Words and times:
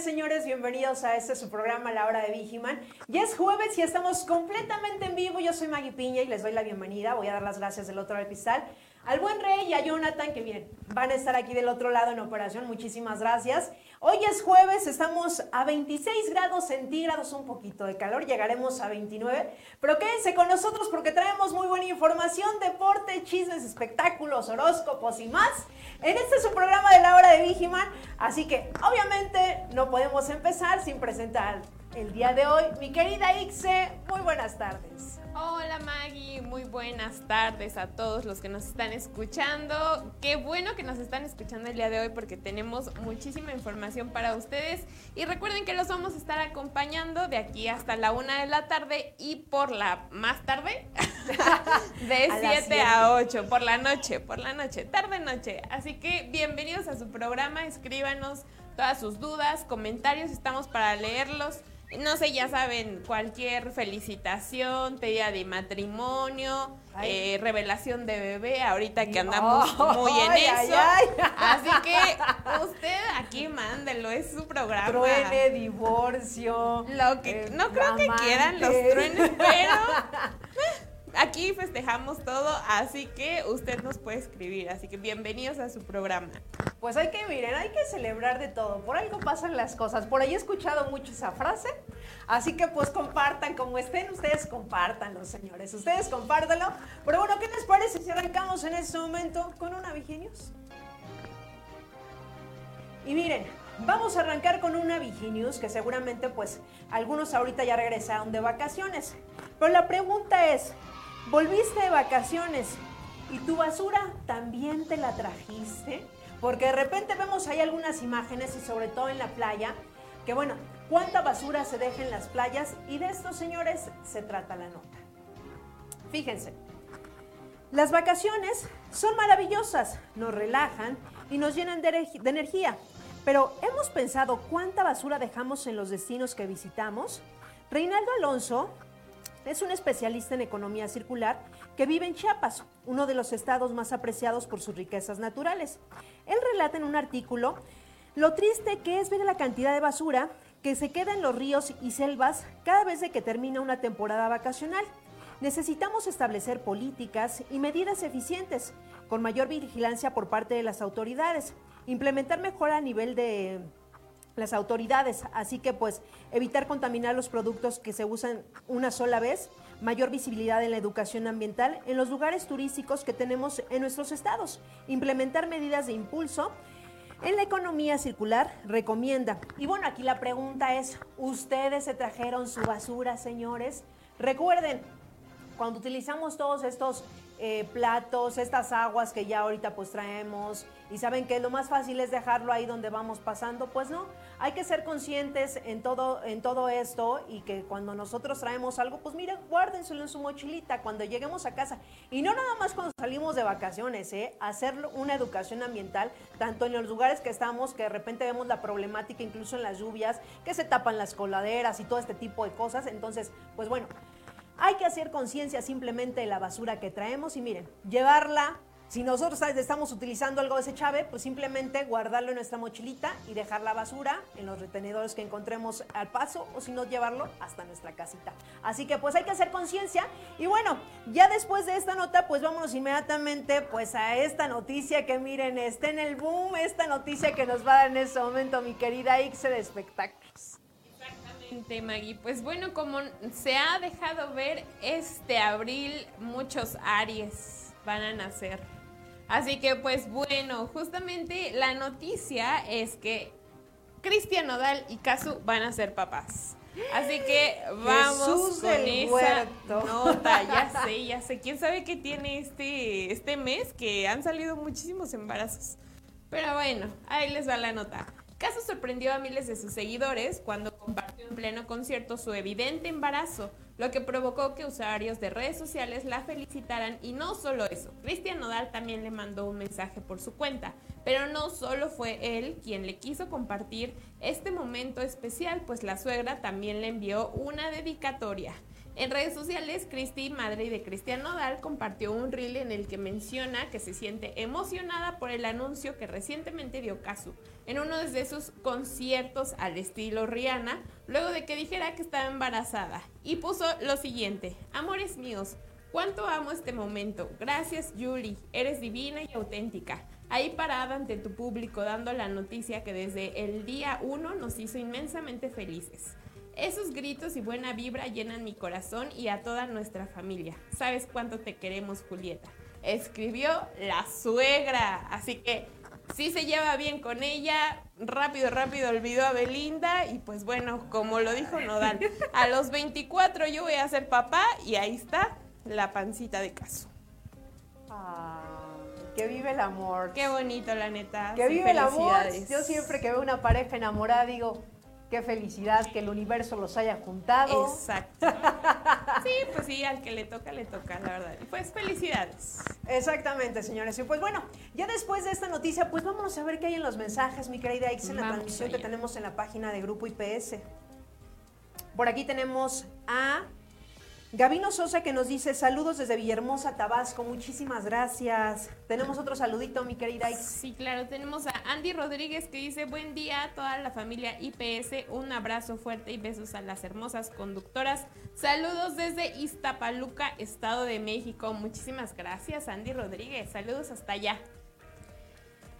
señores. 0.00 0.46
Bienvenidos 0.46 1.04
a 1.04 1.16
este 1.16 1.36
su 1.36 1.50
programa, 1.50 1.92
La 1.92 2.06
Hora 2.06 2.22
de 2.22 2.32
Vigiman. 2.32 2.80
Ya 3.08 3.22
es 3.22 3.34
jueves 3.34 3.76
y 3.76 3.82
estamos 3.82 4.24
completamente 4.24 5.04
en 5.04 5.14
vivo. 5.14 5.38
Yo 5.38 5.52
soy 5.52 5.68
Maggie 5.68 5.92
Piña 5.92 6.22
y 6.22 6.26
les 6.26 6.42
doy 6.42 6.52
la 6.52 6.62
bienvenida. 6.62 7.14
Voy 7.14 7.26
a 7.26 7.34
dar 7.34 7.42
las 7.42 7.58
gracias 7.58 7.86
del 7.88 7.98
otro 7.98 8.14
lado 8.14 8.24
del 8.24 8.34
cristal 8.34 8.64
al 9.04 9.18
buen 9.18 9.40
rey 9.40 9.66
y 9.68 9.74
a 9.74 9.84
Jonathan, 9.84 10.32
que 10.32 10.42
bien, 10.42 10.70
van 10.94 11.10
a 11.10 11.14
estar 11.14 11.34
aquí 11.34 11.54
del 11.54 11.68
otro 11.68 11.90
lado 11.90 12.12
en 12.12 12.20
operación. 12.20 12.66
Muchísimas 12.66 13.20
gracias. 13.20 13.72
Hoy 13.98 14.18
es 14.30 14.42
jueves, 14.42 14.86
estamos 14.86 15.42
a 15.52 15.64
26 15.64 16.30
grados 16.30 16.68
centígrados, 16.68 17.32
un 17.32 17.46
poquito 17.46 17.84
de 17.84 17.96
calor, 17.96 18.26
llegaremos 18.26 18.80
a 18.80 18.88
29. 18.88 19.50
Pero 19.80 19.98
quédense 19.98 20.34
con 20.34 20.48
nosotros 20.48 20.88
porque 20.90 21.10
traemos 21.10 21.52
muy 21.52 21.66
buena 21.66 21.86
información, 21.86 22.48
deporte, 22.60 23.24
chismes, 23.24 23.64
espectáculos, 23.64 24.48
horóscopos 24.48 25.18
y 25.20 25.28
más. 25.28 25.66
En 26.00 26.16
este 26.16 26.36
es 26.36 26.44
un 26.44 26.54
programa 26.54 26.90
de 26.92 27.00
la 27.00 27.16
hora 27.16 27.32
de 27.32 27.42
Vigiman, 27.42 27.88
así 28.18 28.46
que 28.46 28.70
obviamente 28.88 29.64
no 29.74 29.90
podemos 29.90 30.28
empezar 30.30 30.82
sin 30.84 31.00
presentar 31.00 31.62
el 31.94 32.12
día 32.12 32.32
de 32.32 32.46
hoy 32.46 32.64
mi 32.80 32.92
querida 32.92 33.40
Ixe. 33.40 33.90
Muy 34.08 34.20
buenas 34.20 34.58
tardes. 34.58 35.21
Hola 35.34 35.78
Maggie, 35.78 36.42
muy 36.42 36.64
buenas 36.64 37.26
tardes 37.26 37.78
a 37.78 37.86
todos 37.86 38.26
los 38.26 38.40
que 38.40 38.50
nos 38.50 38.66
están 38.66 38.92
escuchando. 38.92 40.14
Qué 40.20 40.36
bueno 40.36 40.76
que 40.76 40.82
nos 40.82 40.98
están 40.98 41.24
escuchando 41.24 41.70
el 41.70 41.76
día 41.76 41.88
de 41.88 42.00
hoy 42.00 42.10
porque 42.10 42.36
tenemos 42.36 42.94
muchísima 43.00 43.50
información 43.52 44.10
para 44.10 44.36
ustedes. 44.36 44.82
Y 45.14 45.24
recuerden 45.24 45.64
que 45.64 45.72
los 45.72 45.88
vamos 45.88 46.12
a 46.12 46.18
estar 46.18 46.38
acompañando 46.38 47.28
de 47.28 47.38
aquí 47.38 47.68
hasta 47.68 47.96
la 47.96 48.12
una 48.12 48.42
de 48.42 48.46
la 48.46 48.68
tarde 48.68 49.14
y 49.18 49.36
por 49.36 49.70
la 49.70 50.06
más 50.10 50.44
tarde, 50.44 50.86
de 52.00 52.28
7 52.66 52.82
a 52.82 53.12
8, 53.14 53.48
por 53.48 53.62
la 53.62 53.78
noche, 53.78 54.20
por 54.20 54.38
la 54.38 54.52
noche, 54.52 54.84
tarde 54.84 55.18
noche. 55.18 55.62
Así 55.70 55.94
que 55.94 56.28
bienvenidos 56.30 56.88
a 56.88 56.98
su 56.98 57.10
programa, 57.10 57.64
escríbanos 57.64 58.42
todas 58.76 59.00
sus 59.00 59.18
dudas, 59.18 59.64
comentarios, 59.64 60.30
estamos 60.30 60.68
para 60.68 60.94
leerlos 60.96 61.60
no 61.98 62.16
sé, 62.16 62.32
ya 62.32 62.48
saben, 62.48 63.02
cualquier 63.06 63.70
felicitación, 63.72 64.98
pedida 64.98 65.30
de 65.30 65.44
matrimonio, 65.44 66.76
eh, 67.02 67.38
revelación 67.40 68.06
de 68.06 68.18
bebé, 68.18 68.62
ahorita 68.62 69.06
que 69.06 69.20
andamos 69.20 69.76
muy 69.96 70.12
en 70.20 70.32
eso. 70.32 70.76
Así 71.36 71.70
que 71.82 71.98
usted 72.64 73.00
aquí 73.18 73.48
mándelo, 73.48 74.10
es 74.10 74.30
su 74.32 74.46
programa. 74.46 74.88
Truene, 74.88 75.50
divorcio. 75.50 76.86
Lo 76.88 77.22
que, 77.22 77.50
no 77.52 77.70
creo 77.70 77.96
que 77.96 78.08
quieran 78.22 78.60
los 78.60 78.70
truenes, 78.70 79.30
pero 79.38 79.72
aquí 81.16 81.52
festejamos 81.54 82.24
todo, 82.24 82.48
así 82.68 83.06
que 83.06 83.44
usted 83.46 83.82
nos 83.82 83.98
puede 83.98 84.18
escribir. 84.18 84.70
Así 84.70 84.88
que 84.88 84.96
bienvenidos 84.96 85.58
a 85.58 85.68
su 85.68 85.82
programa. 85.82 86.28
Pues 86.80 86.96
hay 86.96 87.10
que, 87.10 87.26
miren, 87.28 87.54
hay 87.54 87.70
que 87.70 87.84
celebrar 87.86 88.38
de 88.38 88.48
todo. 88.48 88.80
Por 88.84 88.96
algo 88.96 89.20
pasan 89.20 89.56
las 89.56 89.76
cosas. 89.76 90.06
Por 90.06 90.20
ahí 90.20 90.34
he 90.34 90.36
escuchado 90.36 90.90
mucho 90.90 91.12
esa 91.12 91.32
frase. 91.32 91.68
Así 92.26 92.56
que 92.56 92.68
pues 92.68 92.90
compartan 92.90 93.54
como 93.54 93.78
estén, 93.78 94.10
ustedes 94.10 94.46
compartanlo, 94.46 95.24
señores. 95.24 95.72
Ustedes 95.74 96.08
compártanlo. 96.08 96.72
Pero 97.04 97.18
bueno, 97.18 97.34
¿qué 97.38 97.48
les 97.48 97.64
parece 97.64 98.02
si 98.02 98.10
arrancamos 98.10 98.64
en 98.64 98.74
este 98.74 98.98
momento 98.98 99.52
con 99.58 99.74
una 99.74 99.92
Vigenius? 99.92 100.52
Y 103.04 103.14
miren, 103.14 103.44
vamos 103.80 104.16
a 104.16 104.20
arrancar 104.20 104.60
con 104.60 104.76
una 104.76 104.98
Vigenius 104.98 105.58
que 105.58 105.68
seguramente 105.68 106.28
pues 106.28 106.60
algunos 106.90 107.34
ahorita 107.34 107.64
ya 107.64 107.76
regresaron 107.76 108.32
de 108.32 108.40
vacaciones. 108.40 109.16
Pero 109.58 109.72
la 109.72 109.88
pregunta 109.88 110.48
es, 110.48 110.72
¿volviste 111.30 111.80
de 111.80 111.90
vacaciones 111.90 112.76
y 113.30 113.38
tu 113.38 113.56
basura 113.56 114.12
también 114.26 114.86
te 114.86 114.96
la 114.96 115.14
trajiste? 115.14 116.06
Porque 116.40 116.66
de 116.66 116.72
repente 116.72 117.14
vemos 117.14 117.46
ahí 117.46 117.60
algunas 117.60 118.02
imágenes 118.02 118.56
y 118.56 118.66
sobre 118.66 118.88
todo 118.88 119.08
en 119.08 119.18
la 119.18 119.28
playa, 119.28 119.74
que 120.26 120.34
bueno, 120.34 120.54
cuánta 120.90 121.22
basura 121.22 121.64
se 121.64 121.78
deja 121.78 122.02
en 122.02 122.10
las 122.10 122.28
playas 122.28 122.74
y 122.88 122.98
de 122.98 123.06
estos 123.06 123.36
señores 123.36 123.88
se 124.04 124.22
trata 124.22 124.56
la 124.56 124.68
nota. 124.68 124.98
Fíjense, 126.10 126.52
las 127.70 127.90
vacaciones 127.90 128.68
son 128.90 129.16
maravillosas, 129.16 129.98
nos 130.16 130.34
relajan 130.34 130.98
y 131.30 131.38
nos 131.38 131.54
llenan 131.54 131.80
de, 131.80 131.90
de 131.92 132.30
energía, 132.30 132.76
pero 133.24 133.54
¿hemos 133.62 133.88
pensado 133.88 134.38
cuánta 134.50 134.82
basura 134.82 135.18
dejamos 135.18 135.66
en 135.66 135.76
los 135.76 135.88
destinos 135.88 136.34
que 136.34 136.46
visitamos? 136.46 137.22
Reinaldo 137.70 138.10
Alonso 138.18 138.68
es 139.44 139.62
un 139.62 139.70
especialista 139.70 140.34
en 140.34 140.40
economía 140.40 140.88
circular 140.88 141.40
que 141.76 141.86
vive 141.86 142.06
en 142.06 142.14
Chiapas, 142.14 142.64
uno 142.86 143.06
de 143.06 143.14
los 143.14 143.32
estados 143.32 143.72
más 143.72 143.92
apreciados 143.92 144.46
por 144.46 144.60
sus 144.60 144.76
riquezas 144.76 145.18
naturales. 145.18 145.78
Él 146.26 146.38
relata 146.52 146.76
en 146.76 146.84
un 146.84 146.96
artículo 146.96 147.56
lo 148.14 148.34
triste 148.34 148.78
que 148.80 149.00
es 149.00 149.08
ver 149.08 149.20
la 149.20 149.36
cantidad 149.36 149.72
de 149.72 149.80
basura 149.80 150.30
que 150.62 150.76
se 150.76 150.92
queda 150.92 151.14
en 151.14 151.22
los 151.22 151.34
ríos 151.34 151.74
y 151.80 151.90
selvas 151.90 152.44
cada 152.64 152.84
vez 152.84 153.00
de 153.00 153.10
que 153.10 153.22
termina 153.22 153.60
una 153.60 153.80
temporada 153.80 154.28
vacacional. 154.28 154.84
Necesitamos 155.40 156.06
establecer 156.06 156.60
políticas 156.62 157.42
y 157.50 157.58
medidas 157.58 158.02
eficientes, 158.02 158.74
con 159.08 159.22
mayor 159.22 159.48
vigilancia 159.48 160.14
por 160.14 160.28
parte 160.28 160.54
de 160.54 160.62
las 160.62 160.80
autoridades, 160.80 161.52
implementar 161.86 162.38
mejor 162.38 162.70
a 162.70 162.80
nivel 162.80 163.14
de 163.16 163.60
las 164.36 164.52
autoridades, 164.52 165.24
así 165.32 165.58
que 165.58 165.72
pues 165.72 166.02
evitar 166.30 166.66
contaminar 166.66 167.14
los 167.14 167.28
productos 167.28 167.78
que 167.78 167.92
se 167.92 168.04
usan 168.04 168.42
una 168.68 168.90
sola 168.90 169.20
vez, 169.20 169.50
mayor 169.80 170.10
visibilidad 170.10 170.62
en 170.62 170.70
la 170.70 170.76
educación 170.76 171.26
ambiental 171.26 171.80
en 171.86 171.96
los 171.96 172.08
lugares 172.08 172.46
turísticos 172.46 173.04
que 173.04 173.12
tenemos 173.12 173.62
en 173.70 173.80
nuestros 173.80 174.12
estados, 174.12 174.60
implementar 174.86 175.48
medidas 175.48 175.86
de 175.86 175.92
impulso 175.92 176.52
en 177.22 177.36
la 177.36 177.42
economía 177.42 177.98
circular 177.98 178.52
recomienda. 178.64 179.38
Y 179.58 179.66
bueno, 179.66 179.86
aquí 179.86 180.02
la 180.02 180.18
pregunta 180.18 180.74
es, 180.76 180.98
¿ustedes 181.18 181.84
se 181.84 181.94
trajeron 181.94 182.48
su 182.48 182.60
basura, 182.62 183.16
señores? 183.16 183.84
Recuerden, 184.18 184.82
cuando 185.56 185.78
utilizamos 185.78 186.36
todos 186.36 186.64
estos 186.64 187.04
eh, 187.38 187.68
platos, 187.72 188.38
estas 188.38 188.72
aguas 188.72 189.12
que 189.12 189.26
ya 189.26 189.40
ahorita 189.40 189.74
pues 189.74 189.90
traemos 189.90 190.66
y 190.90 190.98
saben 190.98 191.26
que 191.26 191.40
lo 191.40 191.50
más 191.50 191.68
fácil 191.68 191.98
es 192.00 192.10
dejarlo 192.10 192.52
ahí 192.52 192.66
donde 192.66 192.90
vamos 192.90 193.18
pasando, 193.18 193.68
pues 193.68 193.90
no, 193.90 194.06
hay 194.38 194.52
que 194.52 194.62
ser 194.62 194.84
conscientes 194.84 195.60
en 195.64 195.82
todo, 195.82 196.22
en 196.22 196.42
todo 196.42 196.68
esto 196.68 197.24
y 197.28 197.40
que 197.40 197.62
cuando 197.62 197.94
nosotros 197.94 198.40
traemos 198.40 198.78
algo, 198.78 198.98
pues 198.98 199.14
miren, 199.14 199.38
guárdenselo 199.48 200.02
en 200.02 200.08
su 200.08 200.18
mochilita 200.18 200.82
cuando 200.82 201.04
lleguemos 201.04 201.46
a 201.46 201.54
casa 201.54 201.78
y 202.10 202.22
no 202.22 202.34
nada 202.34 202.54
más 202.60 202.74
cuando 202.74 202.92
salimos 202.98 203.34
de 203.34 203.42
vacaciones, 203.42 204.12
¿eh? 204.12 204.34
hacer 204.38 204.74
una 204.94 205.14
educación 205.14 205.62
ambiental, 205.62 206.12
tanto 206.38 206.66
en 206.66 206.72
los 206.72 206.86
lugares 206.86 207.20
que 207.20 207.30
estamos, 207.30 207.74
que 207.74 207.84
de 207.84 207.88
repente 207.88 208.24
vemos 208.24 208.46
la 208.46 208.60
problemática 208.60 209.22
incluso 209.22 209.56
en 209.56 209.62
las 209.62 209.78
lluvias, 209.78 210.20
que 210.44 210.54
se 210.54 210.64
tapan 210.64 210.98
las 210.98 211.14
coladeras 211.14 211.80
y 211.80 211.84
todo 211.84 211.98
este 211.98 212.14
tipo 212.14 212.44
de 212.44 212.52
cosas, 212.52 212.86
entonces, 212.86 213.32
pues 213.56 213.68
bueno, 213.68 213.86
hay 214.62 214.76
que 214.76 214.84
hacer 214.86 215.10
conciencia 215.10 215.60
simplemente 215.60 216.20
de 216.20 216.28
la 216.28 216.38
basura 216.38 216.78
que 216.78 216.92
traemos 216.92 217.36
y 217.36 217.40
miren, 217.40 217.68
llevarla, 217.90 218.60
si 218.86 219.02
nosotros 219.02 219.42
estamos 219.42 219.90
utilizando 219.90 220.40
algo 220.40 220.56
desechable, 220.56 221.04
pues 221.04 221.22
simplemente 221.22 221.82
guardarlo 221.84 222.28
en 222.28 222.36
nuestra 222.36 222.58
mochilita 222.58 223.12
y 223.26 223.34
dejar 223.34 223.62
la 223.62 223.72
basura 223.72 224.20
en 224.36 224.46
los 224.46 224.60
retenedores 224.60 225.16
que 225.16 225.22
encontremos 225.22 225.82
al 225.94 226.12
paso 226.12 226.46
o 226.54 226.60
si 226.60 226.70
no 226.70 226.84
llevarlo 226.84 227.28
hasta 227.40 227.64
nuestra 227.64 227.96
casita. 227.96 228.34
Así 228.62 228.86
que 228.86 228.98
pues 228.98 229.16
hay 229.16 229.24
que 229.24 229.32
hacer 229.32 229.50
conciencia 229.50 230.06
y 230.38 230.46
bueno, 230.46 230.78
ya 231.10 231.26
después 231.26 231.66
de 231.66 231.76
esta 231.76 231.96
nota 231.96 232.28
pues 232.28 232.40
vámonos 232.40 232.72
inmediatamente 232.72 233.62
pues 233.62 233.96
a 233.96 234.16
esta 234.16 234.46
noticia 234.46 235.06
que 235.06 235.18
miren, 235.18 235.58
está 235.58 235.90
en 235.90 235.98
el 235.98 236.14
boom, 236.14 236.54
esta 236.54 236.86
noticia 236.86 237.34
que 237.34 237.46
nos 237.46 237.66
va 237.66 237.72
a 237.72 237.76
dar 237.78 237.86
en 237.88 237.96
este 237.96 238.20
momento 238.20 238.62
mi 238.62 238.74
querida 238.74 239.20
Ixe 239.20 239.48
de 239.48 239.58
espectáculos. 239.58 240.51
Maggie. 241.82 242.14
Pues 242.16 242.42
bueno, 242.42 242.74
como 242.74 242.98
se 243.32 243.56
ha 243.56 243.78
dejado 243.78 244.34
ver, 244.34 244.64
este 244.82 245.38
abril 245.38 246.06
muchos 246.18 246.76
Aries 246.82 247.72
van 247.84 248.02
a 248.02 248.12
nacer. 248.14 248.60
Así 249.28 249.60
que 249.60 249.76
pues 249.76 250.10
bueno, 250.10 250.66
justamente 250.68 251.52
la 251.52 251.74
noticia 251.74 252.58
es 252.68 252.96
que 252.96 253.32
Cristian 254.02 254.46
Nodal 254.46 254.84
y 254.88 254.96
Casu 254.96 255.40
van 255.44 255.62
a 255.62 255.72
ser 255.72 255.94
papás. 255.94 256.56
Así 256.94 257.20
que 257.20 257.60
vamos 257.84 258.60
con 258.60 258.70
esa 258.70 259.46
nota, 259.68 260.42
ya 260.42 260.82
sé, 260.84 261.06
ya 261.06 261.20
sé. 261.20 261.40
¿Quién 261.40 261.58
sabe 261.58 261.84
qué 261.84 261.96
tiene 261.96 262.38
este, 262.38 263.12
este 263.12 263.36
mes? 263.36 263.72
Que 263.72 264.08
han 264.08 264.22
salido 264.22 264.56
muchísimos 264.56 265.14
embarazos. 265.14 265.76
Pero 266.30 266.54
bueno, 266.54 266.86
ahí 267.08 267.30
les 267.30 267.48
va 267.48 267.56
la 267.56 267.72
nota. 267.72 268.06
Casu 268.38 268.60
sorprendió 268.66 269.12
a 269.12 269.18
miles 269.18 269.46
de 269.46 269.54
sus 269.54 269.72
seguidores 269.72 270.40
cuando 270.44 270.71
compartió 270.84 271.28
en 271.28 271.34
pleno 271.34 271.66
concierto 271.66 272.16
su 272.16 272.34
evidente 272.34 272.88
embarazo, 272.88 273.50
lo 273.78 273.90
que 273.90 274.00
provocó 274.00 274.54
que 274.54 274.66
usuarios 274.66 275.20
de 275.20 275.30
redes 275.30 275.58
sociales 275.58 276.04
la 276.04 276.20
felicitaran 276.20 276.98
y 277.02 277.12
no 277.12 277.34
solo 277.34 277.64
eso, 277.66 277.92
Cristian 278.02 278.40
Nodal 278.40 278.70
también 278.70 279.02
le 279.02 279.10
mandó 279.10 279.46
un 279.46 279.58
mensaje 279.58 280.00
por 280.00 280.20
su 280.20 280.34
cuenta, 280.34 280.74
pero 281.04 281.26
no 281.26 281.50
solo 281.50 281.88
fue 281.88 282.38
él 282.38 282.60
quien 282.62 282.86
le 282.86 282.98
quiso 282.98 283.30
compartir 283.30 283.94
este 284.20 284.50
momento 284.50 285.00
especial, 285.00 285.62
pues 285.66 285.82
la 285.82 285.96
suegra 285.96 286.40
también 286.42 286.80
le 286.80 286.88
envió 286.88 287.30
una 287.30 287.70
dedicatoria. 287.70 288.54
En 288.94 289.10
redes 289.10 289.32
sociales, 289.32 289.86
Cristi, 289.90 290.28
madre 290.28 290.68
de 290.68 290.82
Cristian 290.82 291.22
Nodal, 291.22 291.60
compartió 291.60 292.12
un 292.12 292.30
reel 292.30 292.56
en 292.56 292.70
el 292.70 292.86
que 292.86 292.98
menciona 292.98 293.70
que 293.70 293.78
se 293.78 293.94
siente 293.94 294.42
emocionada 294.42 295.18
por 295.18 295.30
el 295.30 295.46
anuncio 295.46 295.96
que 295.96 296.06
recientemente 296.06 296.82
dio 296.82 297.00
Kazu 297.00 297.32
en 297.64 297.78
uno 297.78 297.96
de 297.96 298.26
sus 298.26 298.50
conciertos 298.62 299.54
al 299.56 299.78
estilo 299.78 300.26
Rihanna, 300.26 300.82
luego 301.06 301.30
de 301.30 301.46
que 301.46 301.56
dijera 301.56 301.94
que 301.94 302.02
estaba 302.02 302.26
embarazada. 302.26 303.02
Y 303.24 303.36
puso 303.36 303.64
lo 303.80 303.96
siguiente, 303.96 304.56
amores 304.74 305.16
míos, 305.16 305.56
cuánto 305.90 306.26
amo 306.26 306.52
este 306.52 306.74
momento. 306.74 307.30
Gracias 307.40 307.94
Julie, 307.98 308.36
eres 308.52 308.82
divina 308.82 309.22
y 309.22 309.32
auténtica. 309.32 310.06
Ahí 310.28 310.50
parada 310.50 310.96
ante 310.96 311.16
tu 311.16 311.34
público 311.34 311.80
dando 311.80 312.12
la 312.12 312.28
noticia 312.28 312.84
que 312.84 312.92
desde 312.92 313.42
el 313.44 313.64
día 313.64 314.00
uno 314.02 314.34
nos 314.34 314.58
hizo 314.58 314.76
inmensamente 314.76 315.48
felices. 315.48 316.14
Esos 316.56 316.92
gritos 316.92 317.36
y 317.36 317.40
buena 317.40 317.72
vibra 317.72 318.06
llenan 318.06 318.44
mi 318.44 318.54
corazón 318.54 319.08
y 319.16 319.28
a 319.28 319.42
toda 319.42 319.66
nuestra 319.66 320.06
familia. 320.06 320.54
¿Sabes 320.76 321.08
cuánto 321.10 321.40
te 321.40 321.56
queremos, 321.56 322.04
Julieta? 322.08 322.48
Escribió 322.82 323.68
la 323.80 324.04
suegra. 324.06 325.06
Así 325.10 325.36
que 325.36 325.66
sí 326.14 326.30
se 326.30 326.44
lleva 326.44 326.76
bien 326.76 327.00
con 327.00 327.22
ella. 327.22 327.82
Rápido, 327.98 328.50
rápido 328.50 328.90
olvidó 328.90 329.24
a 329.24 329.32
Belinda. 329.32 330.06
Y 330.06 330.18
pues 330.18 330.44
bueno, 330.44 330.90
como 330.90 331.20
lo 331.20 331.32
dijo 331.32 331.58
Nodal, 331.60 331.98
a 332.34 332.48
los 332.48 332.70
24 332.70 333.48
yo 333.48 333.62
voy 333.62 333.74
a 333.74 333.88
ser 333.88 334.08
papá 334.08 334.44
y 334.66 334.74
ahí 334.74 334.94
está 334.94 335.38
la 335.64 335.92
pancita 335.92 336.40
de 336.40 336.52
caso. 336.52 336.88
Ah, 337.88 338.42
que 339.16 339.26
vive 339.26 339.52
el 339.52 339.60
amor. 339.60 340.12
Qué 340.12 340.28
bonito, 340.28 340.74
la 340.74 340.90
neta. 340.90 341.34
Que 341.34 341.48
vive 341.48 341.70
el 341.70 341.78
amor. 341.78 342.24
Yo 342.48 342.62
siempre 342.62 343.00
que 343.00 343.10
veo 343.10 343.20
una 343.20 343.40
pareja 343.42 343.76
enamorada 343.76 344.26
digo, 344.26 344.62
Qué 345.12 345.20
felicidad 345.20 345.92
que 345.92 345.98
el 345.98 346.08
universo 346.08 346.56
los 346.56 346.78
haya 346.78 346.96
juntado. 347.04 347.66
Exacto. 347.66 348.26
Sí, 349.22 349.30
pues 349.52 349.66
sí, 349.66 349.84
al 349.84 350.00
que 350.00 350.10
le 350.10 350.24
toca, 350.24 350.52
le 350.52 350.64
toca, 350.64 350.98
la 351.00 351.10
verdad. 351.10 351.36
Y 351.40 351.44
pues 351.44 351.70
felicidades. 351.70 352.60
Exactamente, 352.88 353.62
señores. 353.62 353.98
Y 353.98 354.04
pues 354.04 354.20
bueno, 354.20 354.42
ya 354.74 354.86
después 354.86 355.24
de 355.24 355.30
esta 355.30 355.48
noticia, 355.48 355.90
pues 355.90 356.02
vámonos 356.02 356.36
a 356.38 356.44
ver 356.44 356.58
qué 356.58 356.66
hay 356.66 356.74
en 356.74 356.82
los 356.82 356.96
mensajes, 356.96 357.50
mi 357.50 357.60
querida 357.60 357.92
Ix, 357.92 358.08
en 358.08 358.16
la 358.16 358.28
transmisión 358.28 358.70
que 358.70 358.78
tenemos 358.78 359.14
en 359.16 359.24
la 359.24 359.36
página 359.36 359.70
de 359.70 359.82
Grupo 359.82 360.06
IPS. 360.06 360.56
Por 361.94 362.08
aquí 362.08 362.24
tenemos 362.24 362.86
a 363.06 363.42
Gabino 364.34 364.72
Sosa 364.72 365.02
que 365.02 365.12
nos 365.12 365.28
dice 365.28 365.52
saludos 365.52 365.98
desde 365.98 366.16
Villahermosa, 366.16 366.74
Tabasco. 366.74 367.22
Muchísimas 367.22 367.84
gracias. 367.84 368.70
Tenemos 368.88 369.18
otro 369.18 369.36
saludito, 369.36 369.84
mi 369.84 369.94
querida. 369.94 370.26
Sí, 370.32 370.72
claro. 370.72 371.06
Tenemos 371.06 371.46
a 371.46 371.52
Andy 371.66 371.92
Rodríguez 371.92 372.48
que 372.48 372.56
dice 372.56 372.86
buen 372.86 373.14
día 373.14 373.42
a 373.42 373.54
toda 373.54 373.76
la 373.76 373.90
familia 373.90 374.40
IPS. 374.40 375.10
Un 375.10 375.32
abrazo 375.32 375.76
fuerte 375.76 376.12
y 376.12 376.16
besos 376.16 376.54
a 376.54 376.62
las 376.62 376.82
hermosas 376.82 377.28
conductoras. 377.28 378.06
Saludos 378.34 378.96
desde 378.96 379.36
Iztapaluca, 379.36 380.28
Estado 380.38 380.84
de 380.84 380.98
México. 380.98 381.52
Muchísimas 381.52 382.16
gracias, 382.16 382.68
Andy 382.68 382.94
Rodríguez. 382.94 383.50
Saludos 383.50 383.90
hasta 383.90 384.14
allá. 384.14 384.38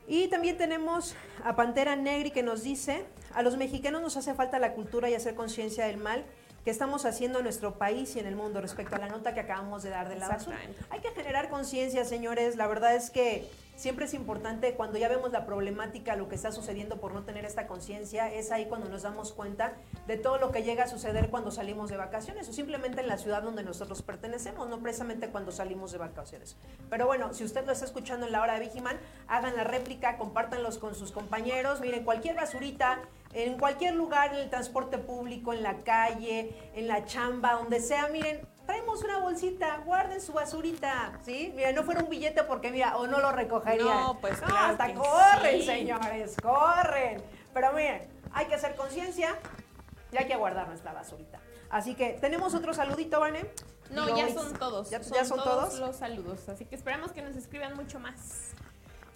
Y 0.07 0.29
también 0.29 0.59
tenemos 0.59 1.15
a 1.43 1.57
Pantera 1.57 1.97
Negri 1.97 2.31
que 2.33 2.43
nos 2.43 2.63
dice, 2.63 3.07
a 3.33 3.41
los 3.41 3.57
mexicanos 3.57 4.03
nos 4.03 4.19
hace 4.19 4.35
falta 4.35 4.59
la 4.59 4.75
cultura 4.75 5.09
y 5.09 5.15
hacer 5.15 5.35
conciencia 5.35 5.87
del 5.87 5.97
mal 5.97 6.27
que 6.65 6.71
estamos 6.71 7.05
haciendo 7.05 7.39
en 7.39 7.45
nuestro 7.45 7.75
país 7.75 8.15
y 8.17 8.21
en 8.21 8.27
el 8.27 8.37
mundo 8.37 8.61
respecto 8.61 8.95
a 8.97 8.99
la 8.99 9.09
nota 9.09 9.35
que 9.35 9.41
acabamos 9.41 9.83
de 9.83 9.91
dar 9.91 10.09
de 10.09 10.17
la 10.17 10.29
basura. 10.29 10.59
Hay 10.91 11.01
que 11.01 11.11
generar 11.11 11.49
conciencia, 11.49 12.05
señores. 12.05 12.57
La 12.57 12.69
verdad 12.69 12.95
es 12.95 13.11
que 13.11 13.49
siempre 13.75 14.05
es 14.05 14.15
importante 14.15 14.75
cuando 14.75 14.99
ya 14.99 15.09
vemos 15.09 15.33
la 15.33 15.45
problemática, 15.45 16.15
lo 16.15 16.29
que 16.29 16.37
está 16.37 16.53
sucediendo 16.53 17.01
por 17.01 17.15
no 17.15 17.25
tener 17.25 17.45
esta 17.45 17.67
conciencia, 17.67 18.33
es 18.33 18.53
ahí 18.53 18.67
cuando 18.67 18.89
nos 18.89 19.03
damos 19.03 19.33
cuenta 19.33 19.73
de 20.07 20.17
todo 20.17 20.39
lo 20.39 20.53
que 20.53 20.63
llega 20.63 20.85
a 20.85 20.87
suceder 20.87 21.31
cuando 21.31 21.51
salimos 21.51 21.91
de 21.91 21.97
vacaciones 21.97 22.49
o 22.49 22.53
simplemente 22.53 23.01
en 23.01 23.09
la 23.09 23.19
ciudad 23.19 23.43
donde 23.43 23.65
nosotros 23.65 24.03
pertenecemos, 24.03 24.69
no 24.69 24.79
precisamente 24.81 25.29
cuando 25.31 25.51
salimos 25.51 25.91
de 25.91 25.99
vacaciones. 25.99 26.57
Pero 26.91 27.07
bueno, 27.07 27.35
si 27.35 27.43
usted 27.43 27.67
lo 27.67 27.73
está 27.73 27.87
escuchando 27.87 28.27
en 28.27 28.33
la 28.33 28.41
hora 28.41 28.55
de 28.55 28.61
Vigiman, 28.61 28.99
hagan 29.27 29.57
la 29.57 29.65
réplica, 29.65 30.17
compártanlos 30.17 30.79
con 30.79 30.95
sus 30.95 31.11
compañeros, 31.11 31.81
miren, 31.81 32.05
cualquier 32.05 32.37
basurita 32.37 33.01
en 33.33 33.59
cualquier 33.59 33.95
lugar, 33.95 34.35
en 34.35 34.41
el 34.41 34.51
transporte 34.51 34.99
público, 34.99 35.53
en 35.53 35.63
la 35.63 35.79
calle, 35.79 36.55
en 36.75 36.87
la 36.87 37.05
chamba, 37.05 37.55
donde 37.55 37.81
sea, 37.81 38.09
miren, 38.09 38.47
traemos 38.67 39.03
una 39.03 39.19
bolsita, 39.19 39.79
guarden 39.79 40.21
su 40.21 40.33
basurita, 40.33 41.19
¿sí? 41.25 41.53
Mira, 41.55 41.73
no 41.73 41.83
fuera 41.83 42.03
un 42.03 42.11
billete 42.11 42.45
porque, 42.45 42.71
mira, 42.71 42.97
o 42.97 43.07
no 43.07 43.21
lo 43.21 43.33
recogería. 43.33 43.85
No, 43.85 44.19
pues 44.21 44.41
no, 44.43 44.57
hasta 44.57 44.95
corren, 44.95 45.63
señores, 45.63 46.37
corren. 46.43 47.23
Pero 47.55 47.73
miren, 47.73 48.09
hay 48.33 48.47
que 48.47 48.55
hacer 48.55 48.75
conciencia 48.77 49.37
y 50.11 50.17
hay 50.17 50.27
que 50.27 50.37
guardar 50.37 50.69
nuestra 50.69 50.93
basurita. 50.93 51.41
Así 51.71 51.95
que, 51.95 52.19
¿tenemos 52.21 52.55
otro 52.55 52.75
saludito, 52.75 53.19
Vane? 53.21 53.51
No, 53.91 54.17
ya 54.17 54.33
son 54.33 54.53
todos. 54.55 54.91
¿Ya 54.91 55.03
son, 55.25 55.39
todos 55.39 55.79
los 55.79 55.97
saludos. 55.97 56.49
Así 56.49 56.65
que 56.65 56.75
esperamos 56.75 57.13
que 57.13 57.23
nos 57.23 57.37
escriban 57.37 57.75
mucho 57.77 57.99
más. 57.99 58.53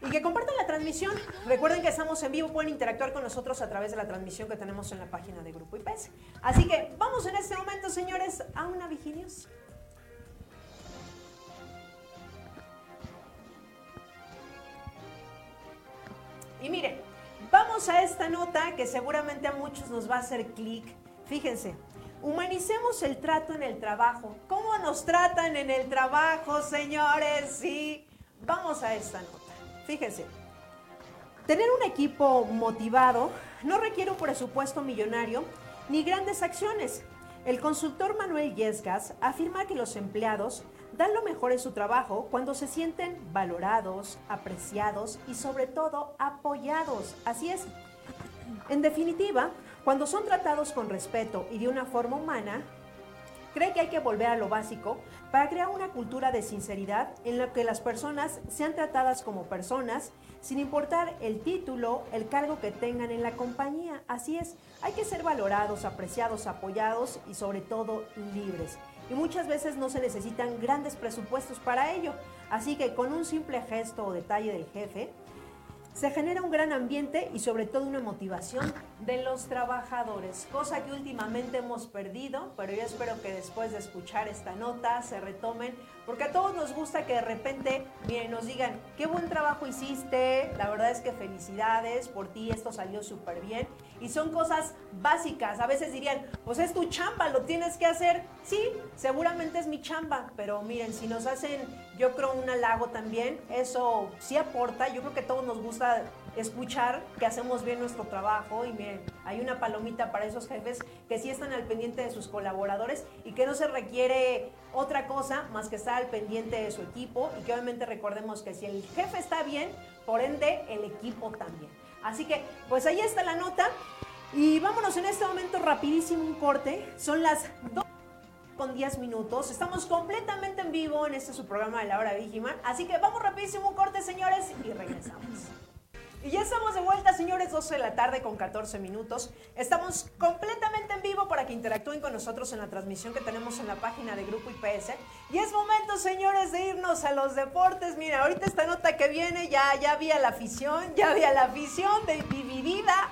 Y 0.03 0.11
que 0.11 0.21
compartan 0.21 0.57
la 0.57 0.67
transmisión. 0.67 1.13
Recuerden 1.47 1.83
que 1.83 1.89
estamos 1.89 2.23
en 2.23 2.33
vivo, 2.33 2.53
pueden 2.53 2.71
interactuar 2.71 3.13
con 3.13 3.23
nosotros 3.23 3.61
a 3.63 3.69
través 3.69 3.91
de 3.91 3.97
la 3.97 4.07
transmisión 4.07 4.49
que 4.49 4.57
tenemos 4.57 4.93
en 4.93 4.99
la 4.99 5.07
página 5.07 5.43
de 5.43 5.53
Grupo 5.53 5.77
IPS. 5.77 6.11
Así 6.43 6.69
que 6.69 6.95
vamos 6.99 7.27
en 7.27 7.37
este 7.37 7.57
momento, 7.57 7.89
señores, 7.89 8.45
a 8.55 8.67
una 8.67 8.89
Vigilios. 8.89 9.49
Y 16.63 16.69
miren, 16.69 17.01
vamos 17.51 17.89
a 17.89 18.03
esta 18.03 18.29
nota 18.29 18.75
que 18.77 18.87
seguramente 18.87 19.47
a 19.47 19.53
muchos 19.53 19.89
nos 19.89 20.11
va 20.11 20.17
a 20.17 20.19
hacer 20.21 20.47
clic. 20.49 20.85
Fíjense, 21.27 21.75
humanicemos 22.23 23.03
el 23.03 23.19
trato 23.19 23.55
en 23.55 23.63
el 23.63 23.79
trabajo. 23.79 24.37
¿Cómo 24.49 24.77
nos 24.79 25.05
tratan 25.05 25.57
en 25.57 25.71
el 25.71 25.89
trabajo, 25.89 26.63
señores? 26.63 27.51
Sí, 27.51 28.07
vamos 28.45 28.83
a 28.83 28.95
esta 28.95 29.21
nota. 29.21 29.46
Fíjense, 29.87 30.27
tener 31.47 31.69
un 31.71 31.85
equipo 31.85 32.45
motivado 32.45 33.31
no 33.63 33.79
requiere 33.79 34.11
un 34.11 34.17
presupuesto 34.17 34.83
millonario 34.83 35.45
ni 35.89 36.03
grandes 36.03 36.43
acciones. 36.43 37.05
El 37.45 37.61
consultor 37.61 38.19
Manuel 38.19 38.57
Yesgas 38.57 39.15
afirma 39.21 39.67
que 39.67 39.77
los 39.77 39.95
empleados 39.95 40.65
dan 40.97 41.15
lo 41.15 41.23
mejor 41.23 41.53
en 41.53 41.61
su 41.61 41.71
trabajo 41.71 42.27
cuando 42.31 42.55
se 42.55 42.67
sienten 42.67 43.17
valorados, 43.33 44.19
apreciados 44.29 45.21
y 45.29 45.35
sobre 45.35 45.69
todo 45.69 46.17
apoyados. 46.19 47.15
Así 47.25 47.51
es. 47.51 47.67
En 48.69 48.83
definitiva, 48.83 49.51
cuando 49.85 50.09
son 50.09 50.25
tratados 50.25 50.73
con 50.73 50.89
respeto 50.89 51.47
y 51.53 51.59
de 51.59 51.69
una 51.69 51.85
forma 51.85 52.17
humana, 52.17 52.63
cree 53.55 53.73
que 53.73 53.81
hay 53.81 53.89
que 53.89 54.01
volver 54.01 54.27
a 54.27 54.37
lo 54.37 54.49
básico 54.49 54.99
para 55.31 55.49
crear 55.49 55.69
una 55.69 55.89
cultura 55.89 56.33
de 56.33 56.43
sinceridad 56.43 57.15
en 57.25 57.39
la 57.39 57.53
que 57.53 57.65
las 57.65 57.81
personas 57.81 58.41
sean 58.49 58.75
tratadas 58.75 59.23
como 59.23 59.45
personas 59.45 60.13
sin 60.41 60.59
importar 60.59 61.15
el 61.21 61.41
título, 61.41 62.05
el 62.13 62.29
cargo 62.29 62.61
que 62.61 62.71
tengan 62.71 63.11
en 63.11 63.23
la 63.23 63.33
compañía. 63.33 64.03
Así 64.07 64.37
es, 64.37 64.55
hay 64.83 64.93
que 64.93 65.05
ser 65.05 65.23
valorados, 65.23 65.85
apreciados, 65.85 66.47
apoyados 66.47 67.21
y 67.29 67.35
sobre 67.35 67.61
todo 67.61 68.05
libres. 68.35 68.79
Y 69.11 69.15
muchas 69.15 69.49
veces 69.49 69.77
no 69.77 69.89
se 69.89 70.01
necesitan 70.01 70.61
grandes 70.61 70.97
presupuestos 70.97 71.59
para 71.59 71.93
ello. 71.93 72.13
Así 72.51 72.77
que 72.77 72.95
con 72.95 73.13
un 73.13 73.25
simple 73.25 73.61
gesto 73.63 74.07
o 74.07 74.13
detalle 74.13 74.53
del 74.53 74.67
jefe, 74.67 75.11
se 75.97 76.11
genera 76.11 76.43
un 76.43 76.51
gran 76.51 76.75
ambiente 76.75 77.31
y 77.33 77.39
sobre 77.39 77.65
todo 77.65 77.85
una 77.85 78.01
motivación 78.01 78.71
de 79.07 79.23
los 79.23 79.47
trabajadores, 79.47 80.47
cosa 80.53 80.85
que 80.85 80.93
últimamente 80.93 81.57
hemos 81.57 81.87
perdido, 81.87 82.53
pero 82.55 82.75
yo 82.75 82.83
espero 82.83 83.21
que 83.23 83.33
después 83.33 83.73
de 83.73 83.79
escuchar 83.79 84.29
esta 84.29 84.55
nota 84.55 85.01
se 85.01 85.21
retomen, 85.21 85.75
porque 86.07 86.25
a 86.25 86.33
todos 86.33 86.55
nos 86.55 86.73
gusta 86.73 87.05
que 87.05 87.15
de 87.15 87.21
repente, 87.21 87.85
miren, 88.07 88.31
nos 88.31 88.47
digan, 88.47 88.81
qué 88.97 89.07
buen 89.07 89.29
trabajo 89.29 89.67
hiciste, 89.67 90.53
la 90.57 90.71
verdad 90.71 90.91
es 90.91 91.01
que 91.01 91.13
felicidades, 91.13 92.09
por 92.09 92.29
ti 92.29 92.51
esto 92.51 92.73
salió 92.73 93.03
súper 93.03 93.41
bien, 93.41 93.69
y 94.01 94.09
son 94.09 94.31
cosas 94.31 94.75
básicas, 95.03 95.59
a 95.59 95.67
veces 95.67 95.93
dirían, 95.93 96.25
pues 96.45 96.59
es 96.59 96.73
tu 96.73 96.85
chamba, 96.85 97.29
lo 97.31 97.43
tienes 97.43 97.77
que 97.77 97.87
hacer, 97.87 98.23
sí, 98.45 98.61
seguramente 98.95 99.59
es 99.59 99.67
mi 99.67 99.83
chamba, 99.83 100.31
pero 100.37 100.63
miren, 100.63 100.93
si 100.93 101.09
nos 101.09 101.27
hacen, 101.27 101.61
yo 101.99 102.15
creo, 102.15 102.33
un 102.33 102.49
halago 102.49 102.87
también, 102.87 103.41
eso 103.51 104.09
sí 104.21 104.37
aporta, 104.37 104.89
yo 104.89 105.01
creo 105.01 105.15
que 105.15 105.21
a 105.21 105.27
todos 105.27 105.45
nos 105.45 105.61
gusta 105.61 106.05
escuchar 106.37 107.03
que 107.19 107.27
hacemos 107.27 107.65
bien 107.65 107.81
nuestro 107.81 108.05
trabajo 108.05 108.65
y 108.65 108.73
miren, 108.73 109.01
hay 109.25 109.41
una 109.41 109.59
palomita 109.59 110.13
para 110.13 110.27
esos 110.27 110.47
jefes 110.47 110.79
que 111.09 111.19
sí 111.19 111.31
están 111.31 111.53
al 111.53 111.65
pendiente 111.65 112.03
de 112.03 112.11
sus 112.11 112.29
colaboradores 112.29 113.05
y 113.25 113.33
que 113.33 113.47
no 113.47 113.55
se 113.55 113.67
requiere 113.67 114.51
otra 114.73 115.07
cosa 115.07 115.49
más 115.53 115.69
que 115.69 115.77
estar 115.77 115.95
al 115.95 116.09
pendiente 116.09 116.63
de 116.63 116.71
su 116.71 116.83
equipo 116.83 117.31
y 117.41 117.45
que 117.45 117.53
obviamente 117.53 117.87
recordemos 117.87 118.43
que 118.43 118.55
si 118.55 118.67
el 118.67 118.83
jefe 118.95 119.19
está 119.19 119.43
bien, 119.43 119.71
por 120.05 120.21
ende 120.21 120.65
el 120.69 120.85
equipo 120.85 121.31
también. 121.33 121.71
Así 122.03 122.25
que 122.25 122.43
pues 122.69 122.87
ahí 122.87 123.01
está 123.01 123.25
la 123.25 123.35
nota. 123.35 123.69
Y 124.33 124.61
vámonos 124.61 124.97
en 124.97 125.07
este 125.07 125.27
momento 125.27 125.59
rapidísimo 125.59 126.23
un 126.23 126.35
corte. 126.35 126.87
Son 126.99 127.23
las 127.23 127.47
2 127.73 127.85
con 128.57 128.75
10 128.75 128.99
minutos. 128.99 129.51
Estamos 129.51 129.87
completamente 129.87 130.63
en 130.63 130.73
vivo 130.73 131.07
en 131.07 131.15
este 131.15 131.33
su 131.33 131.47
programa 131.47 131.81
de 131.81 131.89
la 131.89 131.99
hora 131.99 132.15
Vigiman. 132.15 132.57
Así 132.65 132.87
que 132.87 132.99
vamos 132.99 133.23
rapidísimo 133.23 133.71
un 133.71 133.75
corte, 133.75 134.03
señores, 134.03 134.53
y 134.65 134.73
regresamos. 134.73 135.49
Y 136.27 136.31
ya 136.31 136.43
estamos 136.43 136.75
de 136.75 136.81
vuelta, 136.81 137.13
señores, 137.13 137.53
12 137.53 137.75
de 137.75 137.79
la 137.79 137.95
tarde 137.95 138.21
con 138.21 138.37
14 138.37 138.81
minutos. 138.81 139.31
Estamos 139.55 140.11
completamente 140.19 140.93
en 140.95 141.01
vivo 141.01 141.29
para 141.29 141.47
que 141.47 141.53
interactúen 141.53 142.01
con 142.01 142.13
nosotros 142.13 142.53
en 142.53 142.59
la 142.59 142.67
transmisión 142.67 143.15
que 143.15 143.21
tenemos 143.21 143.61
en 143.61 143.69
la 143.69 143.77
página 143.77 144.17
de 144.17 144.25
Grupo 144.25 144.51
IPS. 144.51 144.91
Y 145.31 145.39
es 145.39 145.53
momento, 145.53 145.97
señores, 145.97 146.51
de 146.51 146.71
irnos 146.71 147.05
a 147.05 147.13
los 147.13 147.37
deportes. 147.37 147.97
Mira, 147.97 148.25
ahorita 148.25 148.45
esta 148.45 148.67
nota 148.67 148.97
que 148.97 149.07
viene, 149.07 149.49
ya, 149.51 149.79
ya 149.81 149.93
había 149.93 150.19
la 150.19 150.31
afición, 150.31 150.97
ya 150.97 151.13
había 151.13 151.33
la 151.33 151.45
afición 151.45 152.05
de 152.07 152.21
dividida. 152.23 153.09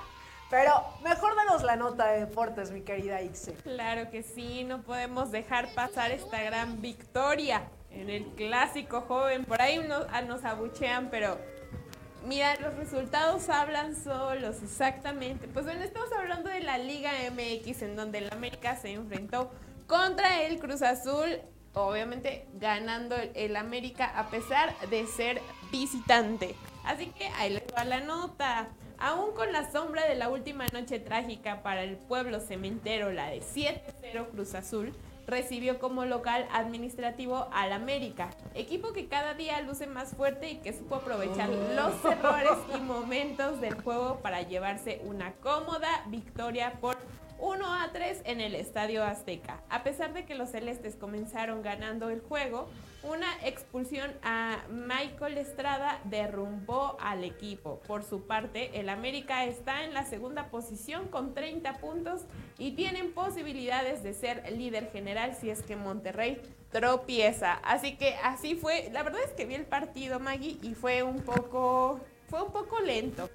Pero 0.49 0.83
mejor 1.01 1.37
danos 1.37 1.63
la 1.63 1.77
nota 1.77 2.07
de 2.07 2.19
deportes, 2.19 2.71
mi 2.71 2.81
querida 2.81 3.21
Ixe. 3.21 3.53
Claro 3.63 4.11
que 4.11 4.23
sí, 4.23 4.65
no 4.65 4.81
podemos 4.81 5.31
dejar 5.31 5.73
pasar 5.73 6.11
esta 6.11 6.41
gran 6.41 6.81
victoria 6.81 7.63
en 7.91 8.09
el 8.09 8.25
clásico 8.35 9.05
joven. 9.07 9.45
Por 9.45 9.61
ahí 9.61 9.79
nos, 9.79 10.05
nos 10.27 10.43
abuchean, 10.43 11.09
pero 11.09 11.37
Mira, 12.25 12.55
los 12.59 12.73
resultados 12.73 13.49
hablan 13.49 13.95
solos, 13.95 14.63
exactamente. 14.63 15.47
Pues 15.47 15.65
bueno, 15.65 15.83
estamos 15.83 16.11
hablando 16.11 16.49
de 16.49 16.61
la 16.61 16.79
Liga 16.79 17.11
MX, 17.29 17.83
en 17.83 17.95
donde 17.95 18.17
el 18.17 18.31
América 18.31 18.75
se 18.75 18.93
enfrentó 18.93 19.51
contra 19.85 20.41
el 20.41 20.57
Cruz 20.57 20.81
Azul, 20.81 21.39
obviamente 21.73 22.47
ganando 22.55 23.15
el 23.35 23.55
América 23.55 24.11
a 24.17 24.31
pesar 24.31 24.75
de 24.89 25.05
ser 25.05 25.39
visitante. 25.71 26.55
Así 26.83 27.07
que 27.07 27.27
ahí 27.27 27.53
les 27.53 27.63
va 27.77 27.85
la 27.85 27.99
nota. 27.99 28.69
Aún 28.97 29.35
con 29.35 29.51
la 29.51 29.71
sombra 29.71 30.07
de 30.07 30.15
la 30.15 30.29
última 30.29 30.65
noche 30.73 30.99
trágica 30.99 31.61
para 31.61 31.83
el 31.83 31.95
pueblo 31.95 32.39
cementero, 32.39 33.11
la 33.11 33.27
de 33.27 33.41
7-0 33.41 34.29
Cruz 34.31 34.55
Azul, 34.55 34.93
recibió 35.27 35.79
como 35.79 36.05
local 36.05 36.47
administrativo 36.51 37.47
al 37.51 37.73
América, 37.73 38.29
equipo 38.53 38.93
que 38.93 39.07
cada 39.07 39.33
día 39.33 39.61
luce 39.61 39.87
más 39.87 40.15
fuerte 40.15 40.49
y 40.49 40.57
que 40.57 40.73
supo 40.73 40.95
aprovechar 40.95 41.49
oh. 41.49 41.73
los 41.73 42.05
errores 42.05 42.57
y 42.75 42.79
momentos 42.81 43.61
del 43.61 43.79
juego 43.81 44.19
para 44.21 44.41
llevarse 44.41 45.01
una 45.05 45.33
cómoda 45.33 46.03
victoria 46.07 46.73
por 46.79 46.97
1 47.39 47.65
a 47.65 47.91
3 47.91 48.21
en 48.25 48.41
el 48.41 48.55
Estadio 48.55 49.03
Azteca. 49.03 49.61
A 49.69 49.83
pesar 49.83 50.13
de 50.13 50.25
que 50.25 50.35
los 50.35 50.49
celestes 50.49 50.95
comenzaron 50.95 51.61
ganando 51.61 52.09
el 52.09 52.21
juego, 52.21 52.69
una 53.03 53.27
expulsión 53.43 54.11
a 54.23 54.63
Michael 54.69 55.37
Estrada 55.37 55.99
derrumbó 56.05 56.97
al 56.99 57.23
equipo. 57.23 57.81
Por 57.87 58.03
su 58.03 58.25
parte, 58.25 58.79
el 58.79 58.89
América 58.89 59.45
está 59.45 59.83
en 59.83 59.93
la 59.93 60.05
segunda 60.05 60.49
posición 60.49 61.07
con 61.07 61.33
30 61.33 61.73
puntos 61.79 62.21
y 62.57 62.71
tienen 62.71 63.11
posibilidades 63.13 64.01
de 64.01 64.13
ser 64.13 64.51
líder 64.51 64.91
general 64.91 65.35
si 65.35 65.49
es 65.49 65.61
que 65.61 65.75
Monterrey 65.75 66.41
tropieza. 66.71 67.53
Así 67.63 67.97
que 67.97 68.15
así 68.23 68.55
fue. 68.55 68.89
La 68.91 69.03
verdad 69.03 69.21
es 69.23 69.31
que 69.31 69.45
vi 69.45 69.55
el 69.55 69.65
partido, 69.65 70.19
Maggie, 70.19 70.57
y 70.61 70.73
fue 70.73 71.03
un 71.03 71.21
poco, 71.21 71.99
fue 72.27 72.41
un 72.41 72.51
poco 72.51 72.79
lento 72.79 73.29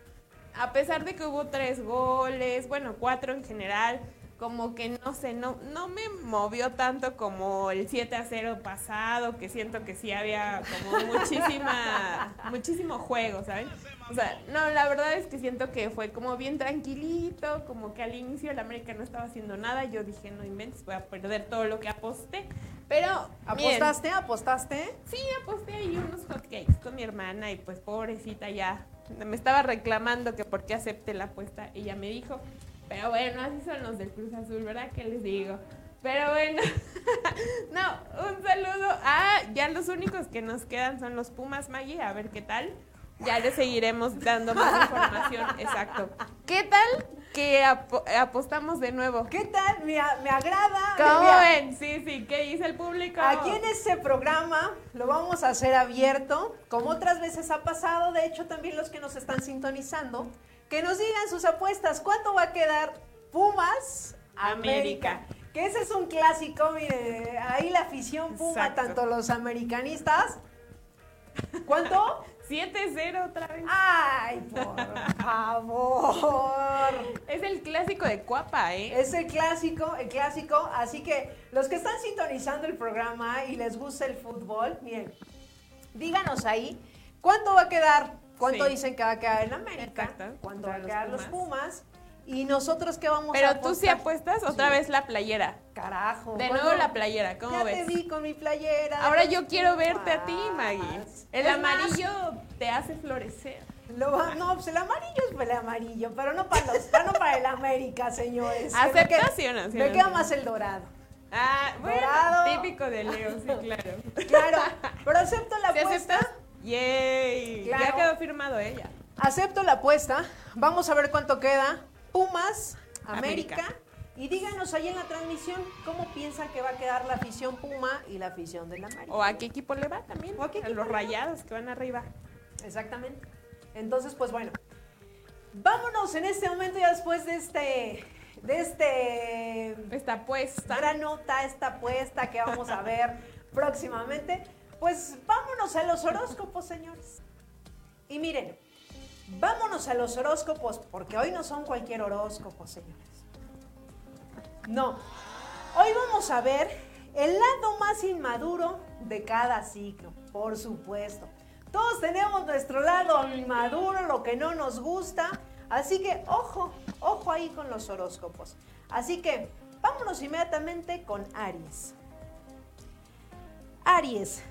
a 0.56 0.72
pesar 0.72 1.04
de 1.04 1.14
que 1.14 1.26
hubo 1.26 1.46
tres 1.46 1.82
goles, 1.82 2.68
bueno, 2.68 2.94
cuatro 2.98 3.32
en 3.32 3.44
general, 3.44 4.00
como 4.40 4.74
que 4.74 4.88
no 5.04 5.12
sé, 5.12 5.34
no, 5.34 5.58
no 5.70 5.86
me 5.88 6.08
movió 6.24 6.72
tanto 6.72 7.14
como 7.14 7.70
el 7.70 7.88
7 7.90 8.16
a 8.16 8.24
0 8.24 8.60
pasado, 8.62 9.36
que 9.36 9.50
siento 9.50 9.84
que 9.84 9.94
sí 9.94 10.12
había 10.12 10.62
como 10.82 11.04
muchísima, 11.12 12.34
muchísimo 12.50 12.98
juego, 12.98 13.44
¿saben? 13.44 13.68
O 14.10 14.14
sea, 14.14 14.40
no, 14.50 14.70
la 14.70 14.88
verdad 14.88 15.12
es 15.12 15.26
que 15.26 15.38
siento 15.38 15.72
que 15.72 15.90
fue 15.90 16.10
como 16.10 16.38
bien 16.38 16.56
tranquilito, 16.56 17.66
como 17.66 17.92
que 17.92 18.02
al 18.02 18.14
inicio 18.14 18.50
el 18.50 18.58
América 18.58 18.94
no 18.94 19.02
estaba 19.02 19.24
haciendo 19.24 19.58
nada, 19.58 19.84
yo 19.84 20.04
dije, 20.04 20.30
no 20.30 20.42
inventes, 20.42 20.86
voy 20.86 20.94
a 20.94 21.04
perder 21.04 21.44
todo 21.44 21.64
lo 21.64 21.78
que 21.78 21.90
aposté. 21.90 22.48
Pero. 22.88 23.28
¿Apostaste? 23.46 24.08
¿Apostaste? 24.08 24.94
Sí, 25.04 25.18
aposté 25.42 25.74
ahí 25.74 25.96
unos 25.96 26.22
hotcakes 26.26 26.76
con 26.82 26.96
mi 26.96 27.02
hermana 27.02 27.52
y 27.52 27.56
pues 27.56 27.78
pobrecita 27.78 28.48
ya 28.48 28.86
me 29.24 29.36
estaba 29.36 29.62
reclamando 29.62 30.34
que 30.34 30.44
por 30.44 30.64
qué 30.64 30.74
acepté 30.74 31.14
la 31.14 31.24
apuesta. 31.24 31.70
y 31.74 31.80
Ella 31.80 31.96
me 31.96 32.08
dijo, 32.08 32.40
pero 32.88 33.10
bueno, 33.10 33.40
así 33.42 33.60
son 33.64 33.82
los 33.82 33.98
del 33.98 34.10
Cruz 34.10 34.32
Azul, 34.34 34.62
¿verdad? 34.62 34.90
¿Qué 34.94 35.04
les 35.04 35.22
digo? 35.22 35.58
Pero 36.02 36.30
bueno, 36.30 36.62
no, 37.72 38.28
un 38.28 38.42
saludo. 38.42 38.88
Ah, 39.04 39.40
ya 39.54 39.68
los 39.68 39.88
únicos 39.88 40.26
que 40.28 40.42
nos 40.42 40.64
quedan 40.64 40.98
son 40.98 41.14
los 41.14 41.30
Pumas, 41.30 41.68
Maggie, 41.68 42.00
a 42.00 42.12
ver 42.12 42.30
qué 42.30 42.42
tal. 42.42 42.72
Ya 43.20 43.38
les 43.38 43.54
seguiremos 43.54 44.18
dando 44.20 44.54
más 44.54 44.82
información, 44.90 45.60
exacto. 45.60 46.08
¿Qué 46.46 46.62
tal 46.62 47.19
que 47.32 47.64
apostamos 47.64 48.80
de 48.80 48.92
nuevo? 48.92 49.26
¿Qué 49.26 49.44
tal? 49.44 49.84
Me, 49.84 50.00
me 50.22 50.30
agrada. 50.30 50.96
¿Cómo 50.96 51.38
ven? 51.38 51.76
Sí, 51.76 52.02
sí, 52.04 52.26
¿qué 52.26 52.42
dice 52.42 52.66
el 52.66 52.76
público? 52.76 53.20
Aquí 53.20 53.50
en 53.50 53.64
este 53.64 53.96
programa 53.96 54.74
lo 54.94 55.06
vamos 55.06 55.44
a 55.44 55.50
hacer 55.50 55.74
abierto, 55.74 56.56
como 56.68 56.90
otras 56.90 57.20
veces 57.20 57.50
ha 57.50 57.62
pasado, 57.62 58.12
de 58.12 58.26
hecho 58.26 58.46
también 58.46 58.76
los 58.76 58.90
que 58.90 59.00
nos 59.00 59.16
están 59.16 59.42
sintonizando, 59.42 60.26
que 60.68 60.82
nos 60.82 60.98
digan 60.98 61.28
sus 61.28 61.44
apuestas, 61.44 62.00
¿cuánto 62.00 62.34
va 62.34 62.42
a 62.42 62.52
quedar 62.52 62.94
Pumas 63.30 64.16
América? 64.36 65.20
Que 65.52 65.66
ese 65.66 65.80
es 65.82 65.90
un 65.90 66.06
clásico, 66.06 66.70
mire, 66.72 67.38
ahí 67.38 67.70
la 67.70 67.80
afición 67.80 68.36
Puma, 68.36 68.74
tanto 68.74 69.06
los 69.06 69.30
americanistas. 69.30 70.38
¿Cuánto? 71.66 72.24
7-0 72.50 73.30
otra 73.30 73.46
vez. 73.46 73.64
Ay, 73.68 74.40
por 74.50 74.76
favor. 75.22 76.59
Es 77.30 77.42
el 77.44 77.60
clásico 77.60 78.06
de 78.06 78.22
Cuapa, 78.22 78.74
¿eh? 78.74 79.00
Es 79.00 79.14
el 79.14 79.26
clásico, 79.26 79.94
el 79.96 80.08
clásico. 80.08 80.56
Así 80.74 81.02
que 81.02 81.30
los 81.52 81.68
que 81.68 81.76
están 81.76 81.94
sintonizando 82.02 82.66
el 82.66 82.76
programa 82.76 83.44
y 83.44 83.54
les 83.54 83.78
gusta 83.78 84.06
el 84.06 84.16
fútbol, 84.16 84.78
miren, 84.82 85.12
díganos 85.94 86.44
ahí 86.44 86.76
cuánto 87.20 87.54
va 87.54 87.62
a 87.62 87.68
quedar, 87.68 88.14
cuánto 88.36 88.64
dicen 88.64 88.96
que 88.96 89.04
va 89.04 89.12
a 89.12 89.18
quedar 89.20 89.44
en 89.44 89.54
América, 89.54 90.04
Exacto. 90.04 90.38
cuánto 90.40 90.68
va 90.68 90.74
a 90.74 90.80
quedar 90.80 91.08
los 91.08 91.22
Pumas 91.24 91.84
¿Y 92.26 92.44
nosotros 92.44 92.98
qué 92.98 93.08
vamos 93.08 93.30
Pero 93.32 93.48
a 93.48 93.54
Pero 93.54 93.68
tú 93.68 93.74
sí 93.74 93.88
apuestas 93.88 94.44
otra 94.44 94.70
vez 94.70 94.88
la 94.88 95.06
playera. 95.06 95.56
Carajo. 95.72 96.36
De 96.36 96.48
nuevo 96.48 96.72
la 96.74 96.92
playera, 96.92 97.38
¿cómo 97.38 97.58
ya 97.58 97.64
ves? 97.64 97.86
te 97.86 97.92
vi 97.92 98.06
con 98.06 98.22
mi 98.22 98.34
playera. 98.34 99.04
Ahora 99.04 99.24
yo 99.24 99.46
quiero 99.48 99.76
verte 99.76 100.12
a 100.12 100.24
ti, 100.24 100.36
Maggie. 100.54 101.02
El 101.32 101.46
amarillo 101.48 102.08
te 102.58 102.68
hace 102.68 102.94
florecer. 102.96 103.58
No, 103.96 104.54
pues 104.54 104.66
el 104.68 104.76
amarillo 104.76 105.22
es 105.30 105.40
el 105.40 105.50
amarillo, 105.50 106.12
pero 106.14 106.32
no 106.32 106.48
para 106.48 106.66
los, 106.66 106.90
no 107.06 107.12
para 107.12 107.38
el 107.38 107.46
América, 107.46 108.10
señores. 108.10 108.74
Aceptación. 108.74 109.72
Me, 109.72 109.92
queda 109.92 110.08
más 110.08 110.30
el 110.30 110.44
dorado. 110.44 110.84
Ah, 111.32 111.74
bueno, 111.80 112.62
típico 112.62 112.84
de 112.90 113.04
Leo, 113.04 113.38
sí, 113.38 113.46
claro. 113.46 113.90
Claro, 114.26 114.58
pero 115.04 115.18
acepto 115.18 115.56
la 115.58 115.72
¿Se 115.72 115.80
apuesta. 115.80 116.18
Yay. 116.62 117.64
Ya 117.64 117.94
quedó 117.94 118.16
firmado 118.16 118.58
ella. 118.58 118.90
Acepto 119.16 119.62
la 119.62 119.72
apuesta. 119.72 120.24
Vamos 120.54 120.88
a 120.90 120.94
ver 120.94 121.10
cuánto 121.10 121.38
queda. 121.38 121.84
Pumas, 122.12 122.76
América. 123.06 123.64
Y 124.16 124.28
díganos 124.28 124.74
ahí 124.74 124.88
en 124.88 124.96
la 124.96 125.04
transmisión 125.04 125.62
cómo 125.84 126.04
piensan 126.12 126.48
que 126.48 126.60
va 126.60 126.70
a 126.70 126.76
quedar 126.76 127.06
la 127.06 127.14
afición 127.14 127.56
Puma 127.56 128.02
y 128.06 128.18
la 128.18 128.26
afición 128.26 128.68
del 128.68 128.84
América. 128.84 129.12
O 129.12 129.22
a 129.22 129.32
qué 129.38 129.46
equipo 129.46 129.74
le 129.74 129.88
va 129.88 130.02
también. 130.02 130.34
O 130.38 130.42
a, 130.42 130.50
qué 130.50 130.60
los 130.68 130.86
rayados 130.86 131.42
que 131.44 131.54
van 131.54 131.68
arriba. 131.68 132.02
Exactamente. 132.62 133.26
Entonces, 133.74 134.14
pues 134.14 134.32
bueno. 134.32 134.52
Vámonos 135.52 136.14
en 136.14 136.24
este 136.24 136.48
momento 136.48 136.78
ya 136.78 136.90
después 136.90 137.26
de 137.26 137.34
este 137.34 138.04
de 138.42 138.60
este 138.60 139.94
esta 139.94 140.12
apuesta 140.14 140.76
gran 140.76 141.00
nota, 141.00 141.44
esta 141.44 141.66
apuesta 141.66 142.30
que 142.30 142.40
vamos 142.40 142.70
a 142.70 142.82
ver 142.82 143.18
próximamente. 143.52 144.44
Pues 144.78 145.18
vámonos 145.26 145.76
a 145.76 145.82
los 145.82 146.04
horóscopos, 146.04 146.66
señores. 146.66 147.20
Y 148.08 148.18
miren, 148.18 148.56
Vámonos 149.38 149.86
a 149.88 149.94
los 149.94 150.16
horóscopos, 150.16 150.78
porque 150.78 151.16
hoy 151.16 151.30
no 151.30 151.44
son 151.44 151.64
cualquier 151.64 152.02
horóscopo, 152.02 152.66
señores. 152.66 152.96
No. 154.68 154.96
Hoy 155.76 155.88
vamos 156.08 156.30
a 156.30 156.40
ver 156.40 156.68
el 157.14 157.32
lado 157.32 157.78
más 157.78 158.02
inmaduro 158.02 158.80
de 159.00 159.22
cada 159.24 159.62
ciclo, 159.62 160.12
por 160.32 160.56
supuesto. 160.56 161.28
Todos 161.72 162.00
tenemos 162.00 162.46
nuestro 162.46 162.80
lado 162.80 163.28
inmaduro, 163.34 164.02
lo 164.06 164.22
que 164.22 164.36
no 164.36 164.54
nos 164.54 164.80
gusta. 164.80 165.30
Así 165.68 166.02
que 166.02 166.24
ojo, 166.26 166.72
ojo 167.00 167.30
ahí 167.30 167.48
con 167.50 167.70
los 167.70 167.88
horóscopos. 167.88 168.56
Así 168.88 169.22
que 169.22 169.48
vámonos 169.80 170.20
inmediatamente 170.22 171.04
con 171.04 171.24
Aries. 171.34 171.94
Aries, 173.84 174.42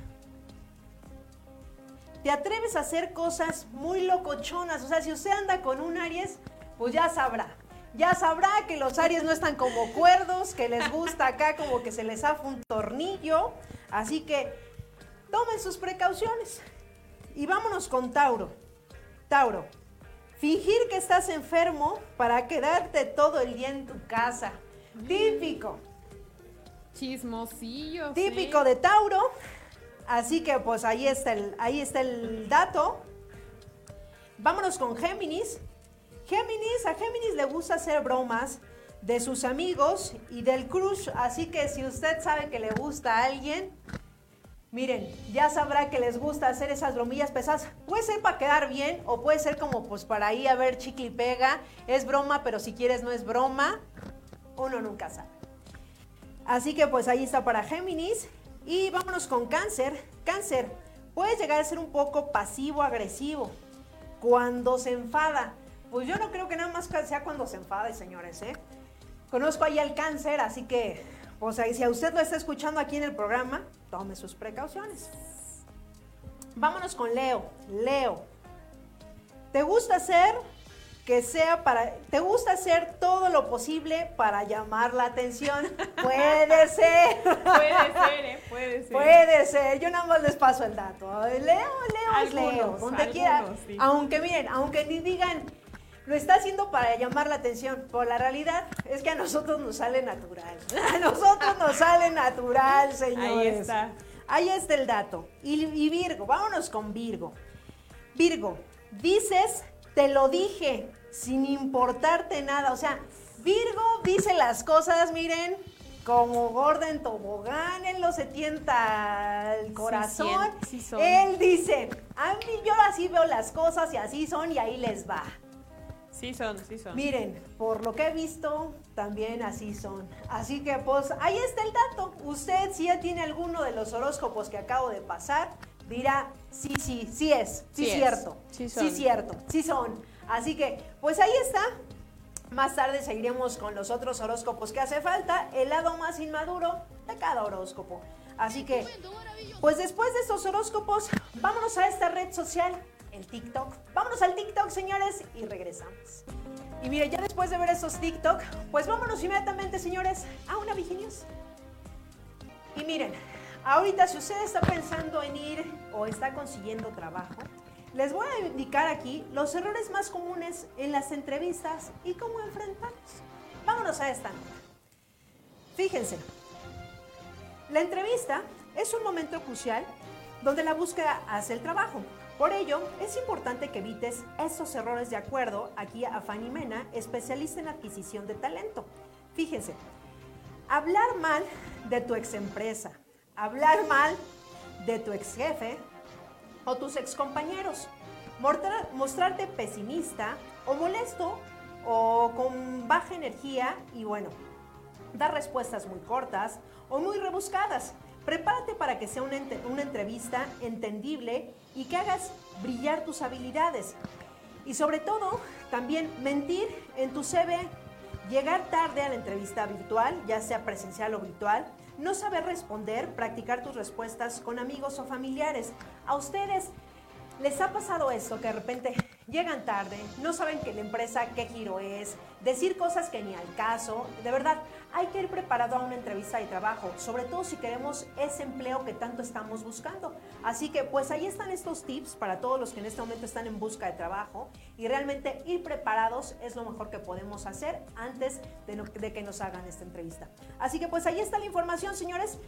te 2.24 2.32
atreves 2.32 2.76
a 2.76 2.82
hacer 2.82 3.14
cosas 3.14 3.68
muy 3.72 4.02
locochonas. 4.02 4.84
O 4.84 4.88
sea, 4.88 5.02
si 5.02 5.12
usted 5.12 5.32
anda 5.32 5.62
con 5.62 5.82
un 5.82 5.98
Aries, 5.98 6.40
pues 6.78 6.94
ya 6.94 7.10
sabrá. 7.10 7.48
Ya 7.96 8.14
sabrá 8.14 8.50
que 8.68 8.78
los 8.78 9.00
Aries 9.00 9.24
no 9.24 9.32
están 9.32 9.56
como 9.56 9.92
cuerdos, 9.94 10.54
que 10.54 10.70
les 10.70 10.92
gusta 10.92 11.28
acá 11.28 11.56
como 11.56 11.82
que 11.82 11.92
se 11.92 12.04
les 12.04 12.24
hace 12.24 12.46
un 12.46 12.62
tornillo. 12.64 13.52
Así 13.92 14.22
que 14.22 14.54
tomen 15.32 15.60
sus 15.60 15.78
precauciones. 15.78 16.62
Y 17.40 17.46
vámonos 17.46 17.88
con 17.88 18.12
Tauro. 18.12 18.50
Tauro, 19.30 19.66
Fingir 20.40 20.90
que 20.90 20.98
estás 20.98 21.30
enfermo 21.30 21.98
para 22.18 22.50
quedarte 22.50 23.06
todo 23.06 23.40
el 23.40 23.54
día 23.54 23.70
en 23.70 23.86
tu 23.86 23.94
casa. 24.08 24.52
Típico. 25.08 25.80
Chismosillo. 26.94 28.12
Típico 28.12 28.66
de 28.66 28.76
Tauro. 28.76 29.32
Así 30.06 30.44
que 30.44 30.60
pues 30.60 30.84
ahí 30.84 31.08
está 31.08 31.32
el, 31.32 31.56
ahí 31.60 31.80
está 31.80 32.02
el 32.02 32.50
dato. 32.50 33.00
Vámonos 34.38 34.78
con 34.78 34.98
Géminis. 34.98 35.62
Géminis, 36.26 36.86
a 36.86 36.94
Géminis 36.94 37.36
le 37.36 37.46
gusta 37.46 37.76
hacer 37.76 38.04
bromas 38.04 38.60
de 39.02 39.22
sus 39.22 39.46
amigos 39.46 40.14
y 40.30 40.42
del 40.42 40.68
crush. 40.68 41.08
Así 41.16 41.46
que 41.46 41.70
si 41.70 41.86
usted 41.86 42.22
sabe 42.22 42.50
que 42.50 42.60
le 42.60 42.72
gusta 42.72 43.18
a 43.18 43.26
alguien, 43.28 43.72
miren, 44.72 45.10
ya 45.32 45.50
sabrá 45.50 45.90
que 45.90 46.00
les 46.00 46.18
gusta 46.18 46.48
hacer 46.48 46.72
esas 46.72 46.96
bromillas 46.96 47.32
pesadas. 47.32 47.68
Puede 47.86 48.04
ser 48.04 48.22
para 48.22 48.38
quedar 48.38 48.70
bien 48.70 49.02
o 49.06 49.22
puede 49.22 49.40
ser 49.40 49.58
como 49.58 49.84
pues 49.86 50.06
para 50.06 50.28
ahí 50.28 50.48
a 50.48 50.56
ver 50.56 50.78
chicle 50.78 51.06
y 51.06 51.10
pega. 51.10 51.60
Es 51.88 52.06
broma, 52.06 52.44
pero 52.44 52.60
si 52.60 52.74
quieres 52.74 53.04
no 53.04 53.12
es 53.12 53.26
broma. 53.26 53.80
Uno 54.56 54.82
nunca 54.82 55.10
sabe. 55.10 55.30
Así 56.46 56.74
que 56.74 56.88
pues 56.88 57.08
ahí 57.08 57.24
está 57.24 57.44
para 57.44 57.64
Géminis. 57.64 58.28
Y 58.66 58.90
vámonos 58.92 59.28
con 59.28 59.48
cáncer. 59.48 60.04
Cáncer, 60.26 60.68
puede 61.14 61.36
llegar 61.38 61.60
a 61.60 61.64
ser 61.64 61.80
un 61.80 61.92
poco 61.92 62.32
pasivo-agresivo 62.32 63.52
cuando 64.20 64.78
se 64.78 64.92
enfada. 64.92 65.54
Pues 65.92 66.08
yo 66.08 66.18
no 66.18 66.30
creo 66.32 66.48
que 66.48 66.56
nada 66.56 66.72
más 66.72 66.88
sea 67.08 67.24
cuando 67.24 67.48
se 67.48 67.58
enfade, 67.58 67.94
señores, 67.94 68.42
¿eh? 68.44 68.54
Conozco 69.32 69.64
ahí 69.64 69.80
el 69.80 69.94
cáncer, 69.94 70.40
así 70.40 70.64
que, 70.64 71.04
pues 71.40 71.56
si 71.56 71.84
a 71.84 71.90
usted 71.90 72.14
lo 72.14 72.20
está 72.20 72.36
escuchando 72.36 72.80
aquí 72.80 72.98
en 72.98 73.04
el 73.04 73.16
programa, 73.16 73.64
tome 73.90 74.16
sus 74.16 74.36
precauciones. 74.36 75.10
Vámonos 76.56 76.96
con 76.96 77.14
Leo. 77.16 77.50
Leo, 77.70 78.24
¿te 79.52 79.64
gusta 79.64 79.96
hacer 79.96 80.36
que 81.10 81.24
sea 81.24 81.64
para, 81.64 81.96
te 82.12 82.20
gusta 82.20 82.52
hacer 82.52 82.98
todo 83.00 83.30
lo 83.30 83.50
posible 83.50 84.12
para 84.16 84.44
llamar 84.44 84.94
la 84.94 85.06
atención. 85.06 85.68
Puede 86.04 86.68
ser. 86.68 87.24
Puede 87.24 87.94
ser, 87.94 88.26
¿eh? 88.26 88.40
puede 88.48 88.84
ser. 88.84 88.92
Puede 88.92 89.46
ser. 89.48 89.80
Yo 89.80 89.90
nada 89.90 90.06
más 90.06 90.22
les 90.22 90.36
paso 90.36 90.66
el 90.66 90.76
dato. 90.76 91.10
Leo, 91.30 91.42
Leo 91.42 92.52
Leo. 92.52 92.78
Donde 92.80 93.10
quiera. 93.10 93.44
Aunque 93.80 94.20
miren, 94.20 94.50
aunque 94.50 94.86
ni 94.86 95.00
digan, 95.00 95.42
lo 96.10 96.16
está 96.16 96.34
haciendo 96.34 96.72
para 96.72 96.98
llamar 96.98 97.28
la 97.28 97.36
atención, 97.36 97.86
pero 97.92 98.04
la 98.04 98.18
realidad 98.18 98.64
es 98.86 99.04
que 99.04 99.12
a 99.12 99.16
nosotros 99.16 99.60
nos 99.60 99.76
sale 99.76 100.02
natural. 100.02 100.58
A 100.96 100.98
nosotros 100.98 101.56
nos 101.60 101.76
sale 101.76 102.10
natural, 102.10 102.94
señores. 102.94 103.30
Ahí 103.30 103.48
está. 103.48 103.92
Ahí 104.28 104.50
está 104.50 104.74
el 104.74 104.88
dato. 104.88 105.30
Y, 105.44 105.66
y 105.66 105.90
Virgo, 105.90 106.26
vámonos 106.26 106.72
con 106.72 106.94
Virgo. 106.94 107.34
Virgo, 108.16 108.58
dices, 109.00 109.64
te 109.94 110.08
lo 110.08 110.30
dije, 110.30 110.90
sin 111.12 111.46
importarte 111.46 112.42
nada. 112.42 112.74
O 112.74 112.78
sea, 112.78 112.98
Virgo 113.44 114.02
dice 114.04 114.34
las 114.34 114.64
cosas, 114.64 115.14
miren, 115.14 115.58
como 116.06 116.50
gorda 116.50 116.90
en 116.90 117.04
tobogán, 117.04 117.86
él 117.86 118.02
lo 118.02 118.12
se 118.14 118.26
tienta 118.26 119.58
el 119.58 119.76
corazón. 119.76 120.54
Él 121.00 121.38
dice, 121.38 121.88
a 122.16 122.34
mí 122.34 122.54
yo 122.66 122.74
así 122.90 123.08
veo 123.10 123.26
las 123.26 123.52
cosas 123.52 123.94
y 123.94 123.98
así 123.98 124.26
son 124.26 124.52
y 124.52 124.58
ahí 124.58 124.78
les 124.78 125.08
va. 125.08 125.24
Sí 126.20 126.34
son, 126.34 126.58
sí 126.68 126.78
son. 126.78 126.96
Miren, 126.96 127.42
por 127.58 127.86
lo 127.86 127.94
que 127.94 128.08
he 128.08 128.14
visto, 128.14 128.74
también 128.94 129.42
así 129.42 129.74
son. 129.74 130.08
Así 130.30 130.62
que 130.64 130.78
pues 130.80 131.12
ahí 131.22 131.38
está 131.38 131.64
el 131.64 131.72
dato. 131.72 132.14
Usted 132.26 132.72
si 132.74 132.86
ya 132.86 133.00
tiene 133.00 133.22
alguno 133.22 133.64
de 133.64 133.72
los 133.72 133.94
horóscopos 133.94 134.50
que 134.50 134.58
acabo 134.58 134.90
de 134.90 135.02
pasar, 135.02 135.50
dirá, 135.88 136.28
sí, 136.52 136.74
sí, 136.80 137.10
sí 137.12 137.32
es, 137.32 137.64
sí, 137.74 137.86
sí 137.86 137.92
cierto, 137.92 138.38
sí, 138.52 138.70
sí 138.70 138.92
cierto, 138.92 139.36
sí 139.48 139.64
son. 139.64 140.02
Así 140.28 140.56
que, 140.56 140.80
pues 141.02 141.20
ahí 141.20 141.32
está. 141.42 141.62
Más 142.52 142.76
tarde 142.76 143.04
seguiremos 143.04 143.58
con 143.58 143.76
los 143.76 143.92
otros 143.92 144.22
horóscopos 144.22 144.72
que 144.74 144.80
hace 144.80 145.02
falta, 145.02 145.50
el 145.54 145.70
lado 145.70 145.98
más 145.98 146.20
inmaduro 146.20 146.76
de 147.08 147.16
cada 147.16 147.44
horóscopo. 147.44 148.02
Así 148.40 148.64
que, 148.64 148.88
pues 149.62 149.78
después 149.78 150.14
de 150.14 150.22
estos 150.22 150.46
horóscopos, 150.46 151.10
vámonos 151.36 151.78
a 151.78 151.88
esta 151.88 152.10
red 152.10 152.34
social, 152.34 152.74
TikTok. 153.26 153.74
Vámonos 153.94 154.22
al 154.22 154.36
TikTok, 154.36 154.70
señores, 154.70 155.24
y 155.36 155.46
regresamos. 155.46 156.24
Y 156.84 156.90
mire, 156.90 157.10
ya 157.10 157.22
después 157.22 157.50
de 157.50 157.58
ver 157.58 157.70
esos 157.70 158.00
TikTok, 158.00 158.42
pues 158.72 158.88
vámonos 158.88 159.24
inmediatamente, 159.24 159.80
señores, 159.80 160.26
a 160.48 160.58
una 160.58 160.74
Viginius. 160.74 161.24
Y 162.76 162.86
miren, 162.86 163.14
ahorita 163.64 164.08
si 164.08 164.18
usted 164.18 164.42
está 164.44 164.62
pensando 164.62 165.22
en 165.22 165.36
ir 165.36 165.72
o 165.94 166.06
está 166.06 166.34
consiguiendo 166.34 166.90
trabajo, 166.90 167.42
les 167.94 168.14
voy 168.14 168.28
a 168.28 168.48
indicar 168.48 168.88
aquí 168.88 169.26
los 169.34 169.54
errores 169.56 169.90
más 169.90 170.10
comunes 170.10 170.68
en 170.78 170.92
las 170.92 171.12
entrevistas 171.12 171.92
y 172.04 172.14
cómo 172.14 172.40
enfrentarlos. 172.40 173.24
Vámonos 173.66 174.00
a 174.00 174.10
esta. 174.10 174.30
Fíjense, 175.76 176.18
la 177.72 177.82
entrevista 177.82 178.42
es 178.76 178.94
un 178.94 179.04
momento 179.04 179.42
crucial 179.42 179.86
donde 180.42 180.64
la 180.64 180.74
búsqueda 180.74 181.22
hace 181.28 181.54
el 181.54 181.62
trabajo. 181.62 182.02
Por 182.38 182.54
ello, 182.54 182.82
es 183.02 183.18
importante 183.18 183.70
que 183.70 183.80
evites 183.80 184.24
estos 184.38 184.74
errores 184.76 185.10
de 185.10 185.18
acuerdo 185.18 185.72
aquí 185.76 186.06
a 186.06 186.22
Fanny 186.22 186.50
Mena, 186.50 186.88
especialista 186.94 187.60
en 187.60 187.68
adquisición 187.68 188.28
de 188.28 188.36
talento. 188.36 188.86
Fíjense, 189.34 189.76
hablar 190.70 191.18
mal 191.20 191.44
de 191.90 192.02
tu 192.02 192.16
ex 192.16 192.34
empresa, 192.34 192.92
hablar 193.36 193.86
mal 193.88 194.16
de 194.86 195.00
tu 195.00 195.12
ex 195.12 195.36
jefe, 195.36 195.78
o 196.66 196.76
tus 196.76 196.96
excompañeros. 196.96 197.88
Mostrarte 198.94 199.48
pesimista 199.48 200.38
o 200.66 200.74
molesto 200.74 201.38
o 201.86 202.32
con 202.36 202.88
baja 202.88 203.16
energía 203.16 203.76
y 203.94 204.06
bueno, 204.06 204.30
dar 205.14 205.34
respuestas 205.34 205.88
muy 205.88 206.00
cortas 206.00 206.60
o 206.90 207.00
muy 207.00 207.18
rebuscadas. 207.18 207.96
Prepárate 208.30 208.76
para 208.76 209.00
que 209.00 209.08
sea 209.08 209.24
una, 209.24 209.40
una 209.68 209.82
entrevista 209.82 210.46
entendible 210.62 211.52
y 211.76 211.86
que 211.86 211.98
hagas 211.98 212.32
brillar 212.62 213.04
tus 213.04 213.24
habilidades. 213.24 213.96
Y 214.68 214.76
sobre 214.76 215.00
todo, 215.00 215.40
también 215.72 216.12
mentir 216.22 216.68
en 216.96 217.12
tu 217.12 217.24
CV, 217.24 217.58
llegar 218.30 218.70
tarde 218.70 219.02
a 219.02 219.10
la 219.10 219.16
entrevista 219.16 219.66
virtual, 219.66 220.16
ya 220.28 220.42
sea 220.42 220.64
presencial 220.64 221.16
o 221.16 221.20
virtual, 221.22 221.66
no 221.98 222.14
saber 222.14 222.46
responder, 222.46 223.16
practicar 223.16 223.64
tus 223.64 223.74
respuestas 223.74 224.42
con 224.42 224.60
amigos 224.60 225.00
o 225.00 225.06
familiares. 225.06 225.74
A 226.06 226.16
ustedes 226.16 226.70
les 227.42 227.60
ha 227.62 227.72
pasado 227.72 228.12
esto, 228.12 228.40
que 228.40 228.48
de 228.48 228.54
repente 228.54 228.94
llegan 229.28 229.64
tarde, 229.64 229.98
no 230.22 230.34
saben 230.34 230.60
que 230.60 230.74
la 230.74 230.82
empresa 230.82 231.28
qué 231.36 231.46
giro 231.46 231.80
es, 231.80 232.16
decir 232.42 232.78
cosas 232.78 233.10
que 233.10 233.24
ni 233.24 233.34
al 233.36 233.56
caso. 233.56 234.08
De 234.24 234.32
verdad, 234.32 234.58
hay 234.94 235.08
que 235.08 235.22
ir 235.22 235.28
preparado 235.30 235.76
a 235.76 235.80
una 235.80 235.96
entrevista 235.96 236.40
de 236.40 236.46
trabajo, 236.46 236.92
sobre 236.98 237.24
todo 237.24 237.44
si 237.44 237.58
queremos 237.58 238.08
ese 238.18 238.44
empleo 238.44 238.84
que 238.84 238.94
tanto 238.94 239.22
estamos 239.22 239.64
buscando. 239.64 240.14
Así 240.44 240.70
que 240.70 240.84
pues 240.84 241.12
ahí 241.12 241.28
están 241.28 241.52
estos 241.52 241.84
tips 241.84 242.16
para 242.16 242.42
todos 242.42 242.60
los 242.60 242.72
que 242.72 242.80
en 242.80 242.88
este 242.88 243.02
momento 243.02 243.26
están 243.26 243.48
en 243.48 243.60
busca 243.60 243.86
de 243.86 243.94
trabajo 243.94 244.50
y 244.78 244.88
realmente 244.88 245.42
ir 245.46 245.64
preparados 245.64 246.36
es 246.42 246.56
lo 246.56 246.66
mejor 246.66 246.90
que 246.90 247.00
podemos 247.00 247.46
hacer 247.46 247.82
antes 247.96 248.42
de, 248.68 248.76
de 248.76 249.14
que 249.14 249.22
nos 249.22 249.42
hagan 249.42 249.66
esta 249.66 249.84
entrevista. 249.84 250.28
Así 250.60 250.80
que 250.80 250.88
pues 250.88 251.06
ahí 251.06 251.20
está 251.20 251.40
la 251.40 251.46
información, 251.46 251.96
señores. 251.96 252.40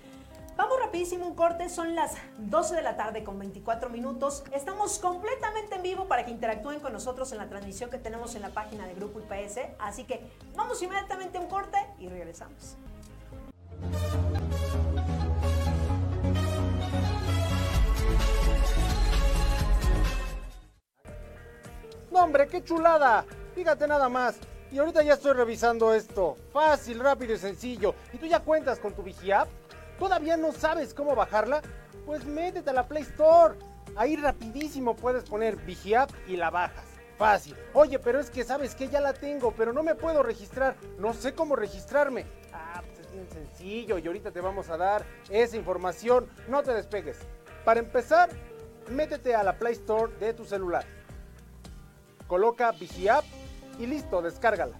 Vamos 0.57 0.79
rapidísimo 0.79 1.25
un 1.25 1.35
corte, 1.35 1.69
son 1.69 1.95
las 1.95 2.15
12 2.37 2.75
de 2.75 2.81
la 2.81 2.97
tarde 2.97 3.23
con 3.23 3.39
24 3.39 3.89
minutos. 3.89 4.43
Estamos 4.53 4.99
completamente 4.99 5.75
en 5.75 5.83
vivo 5.83 6.07
para 6.07 6.25
que 6.25 6.31
interactúen 6.31 6.79
con 6.79 6.93
nosotros 6.93 7.31
en 7.31 7.37
la 7.37 7.47
transmisión 7.47 7.89
que 7.89 7.97
tenemos 7.97 8.35
en 8.35 8.41
la 8.41 8.49
página 8.49 8.85
de 8.85 8.93
Grupo 8.93 9.19
IPS. 9.19 9.59
Así 9.79 10.03
que 10.03 10.29
vamos 10.55 10.81
inmediatamente 10.81 11.37
a 11.37 11.41
un 11.41 11.47
corte 11.47 11.77
y 11.99 12.09
regresamos. 12.09 12.75
No, 22.11 22.23
hombre, 22.23 22.47
qué 22.47 22.61
chulada. 22.63 23.25
Fíjate 23.55 23.87
nada 23.87 24.09
más. 24.09 24.37
Y 24.69 24.79
ahorita 24.79 25.01
ya 25.01 25.13
estoy 25.13 25.33
revisando 25.33 25.93
esto. 25.93 26.37
Fácil, 26.51 26.99
rápido 26.99 27.33
y 27.33 27.37
sencillo. 27.37 27.95
¿Y 28.13 28.17
tú 28.17 28.25
ya 28.25 28.41
cuentas 28.41 28.79
con 28.79 28.93
tu 28.93 29.01
Vigiapp? 29.01 29.47
¿Todavía 30.01 30.35
no 30.35 30.51
sabes 30.51 30.95
cómo 30.95 31.13
bajarla? 31.13 31.61
Pues 32.07 32.25
métete 32.25 32.71
a 32.71 32.73
la 32.73 32.87
Play 32.87 33.03
Store. 33.03 33.53
Ahí 33.95 34.15
rapidísimo 34.15 34.95
puedes 34.95 35.25
poner 35.25 35.57
Vigiapp 35.57 36.09
y 36.27 36.37
la 36.37 36.49
bajas. 36.49 36.85
Fácil. 37.19 37.55
Oye, 37.75 37.99
pero 37.99 38.19
es 38.19 38.31
que 38.31 38.43
sabes 38.43 38.73
que 38.73 38.89
ya 38.89 38.99
la 38.99 39.13
tengo, 39.13 39.51
pero 39.51 39.73
no 39.73 39.83
me 39.83 39.93
puedo 39.93 40.23
registrar. 40.23 40.75
No 40.97 41.13
sé 41.13 41.35
cómo 41.35 41.55
registrarme. 41.55 42.25
Ah, 42.51 42.81
pues 42.83 43.05
es 43.05 43.11
bien 43.11 43.29
sencillo 43.29 43.99
y 43.99 44.07
ahorita 44.07 44.31
te 44.31 44.41
vamos 44.41 44.71
a 44.71 44.77
dar 44.77 45.05
esa 45.29 45.55
información. 45.55 46.27
No 46.47 46.63
te 46.63 46.73
despegues. 46.73 47.19
Para 47.63 47.79
empezar, 47.79 48.29
métete 48.89 49.35
a 49.35 49.43
la 49.43 49.59
Play 49.59 49.73
Store 49.73 50.11
de 50.15 50.33
tu 50.33 50.45
celular. 50.45 50.83
Coloca 52.25 52.71
Vigiapp 52.71 53.23
y 53.77 53.85
listo, 53.85 54.23
descárgala. 54.23 54.79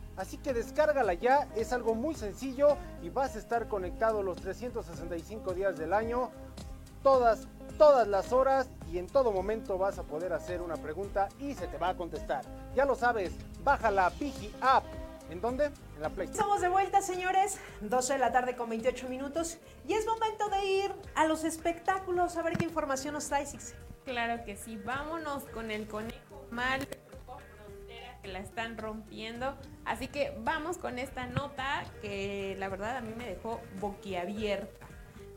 Así 0.21 0.37
que 0.37 0.53
descárgala 0.53 1.15
ya, 1.15 1.47
es 1.55 1.73
algo 1.73 1.95
muy 1.95 2.13
sencillo 2.13 2.77
y 3.01 3.09
vas 3.09 3.35
a 3.35 3.39
estar 3.39 3.67
conectado 3.67 4.21
los 4.21 4.39
365 4.39 5.55
días 5.55 5.75
del 5.79 5.93
año, 5.93 6.29
todas, 7.01 7.47
todas 7.79 8.07
las 8.07 8.31
horas 8.31 8.69
y 8.91 8.99
en 8.99 9.07
todo 9.07 9.31
momento 9.31 9.79
vas 9.79 9.97
a 9.97 10.03
poder 10.03 10.31
hacer 10.33 10.61
una 10.61 10.77
pregunta 10.77 11.27
y 11.39 11.55
se 11.55 11.65
te 11.65 11.79
va 11.79 11.89
a 11.89 11.97
contestar. 11.97 12.45
Ya 12.75 12.85
lo 12.85 12.93
sabes, 12.93 13.31
baja 13.63 13.89
la 13.89 14.11
Vigi 14.11 14.53
App. 14.61 14.83
¿En 15.31 15.41
dónde? 15.41 15.71
En 15.95 16.01
la 16.03 16.09
Play. 16.09 16.27
Estamos 16.27 16.61
de 16.61 16.69
vuelta, 16.69 17.01
señores. 17.01 17.57
12 17.79 18.13
de 18.13 18.19
la 18.19 18.31
tarde 18.31 18.55
con 18.55 18.69
28 18.69 19.09
minutos. 19.09 19.57
Y 19.87 19.93
es 19.93 20.05
momento 20.05 20.49
de 20.49 20.65
ir 20.65 20.91
a 21.15 21.25
los 21.25 21.43
espectáculos 21.43 22.37
a 22.37 22.43
ver 22.43 22.57
qué 22.57 22.65
información 22.65 23.15
nos 23.15 23.27
trae, 23.27 23.47
Six. 23.47 23.73
Claro 24.05 24.43
que 24.45 24.55
sí. 24.55 24.77
Vámonos 24.77 25.45
con 25.45 25.71
el 25.71 25.87
conejo 25.87 26.45
mal 26.51 26.87
que 28.21 28.27
la 28.27 28.39
están 28.39 28.77
rompiendo. 28.77 29.55
Así 29.85 30.07
que 30.07 30.33
vamos 30.39 30.77
con 30.77 30.99
esta 30.99 31.25
nota 31.27 31.83
que 32.01 32.55
la 32.59 32.69
verdad 32.69 32.97
a 32.97 33.01
mí 33.01 33.13
me 33.15 33.25
dejó 33.25 33.59
boquiabierta. 33.79 34.87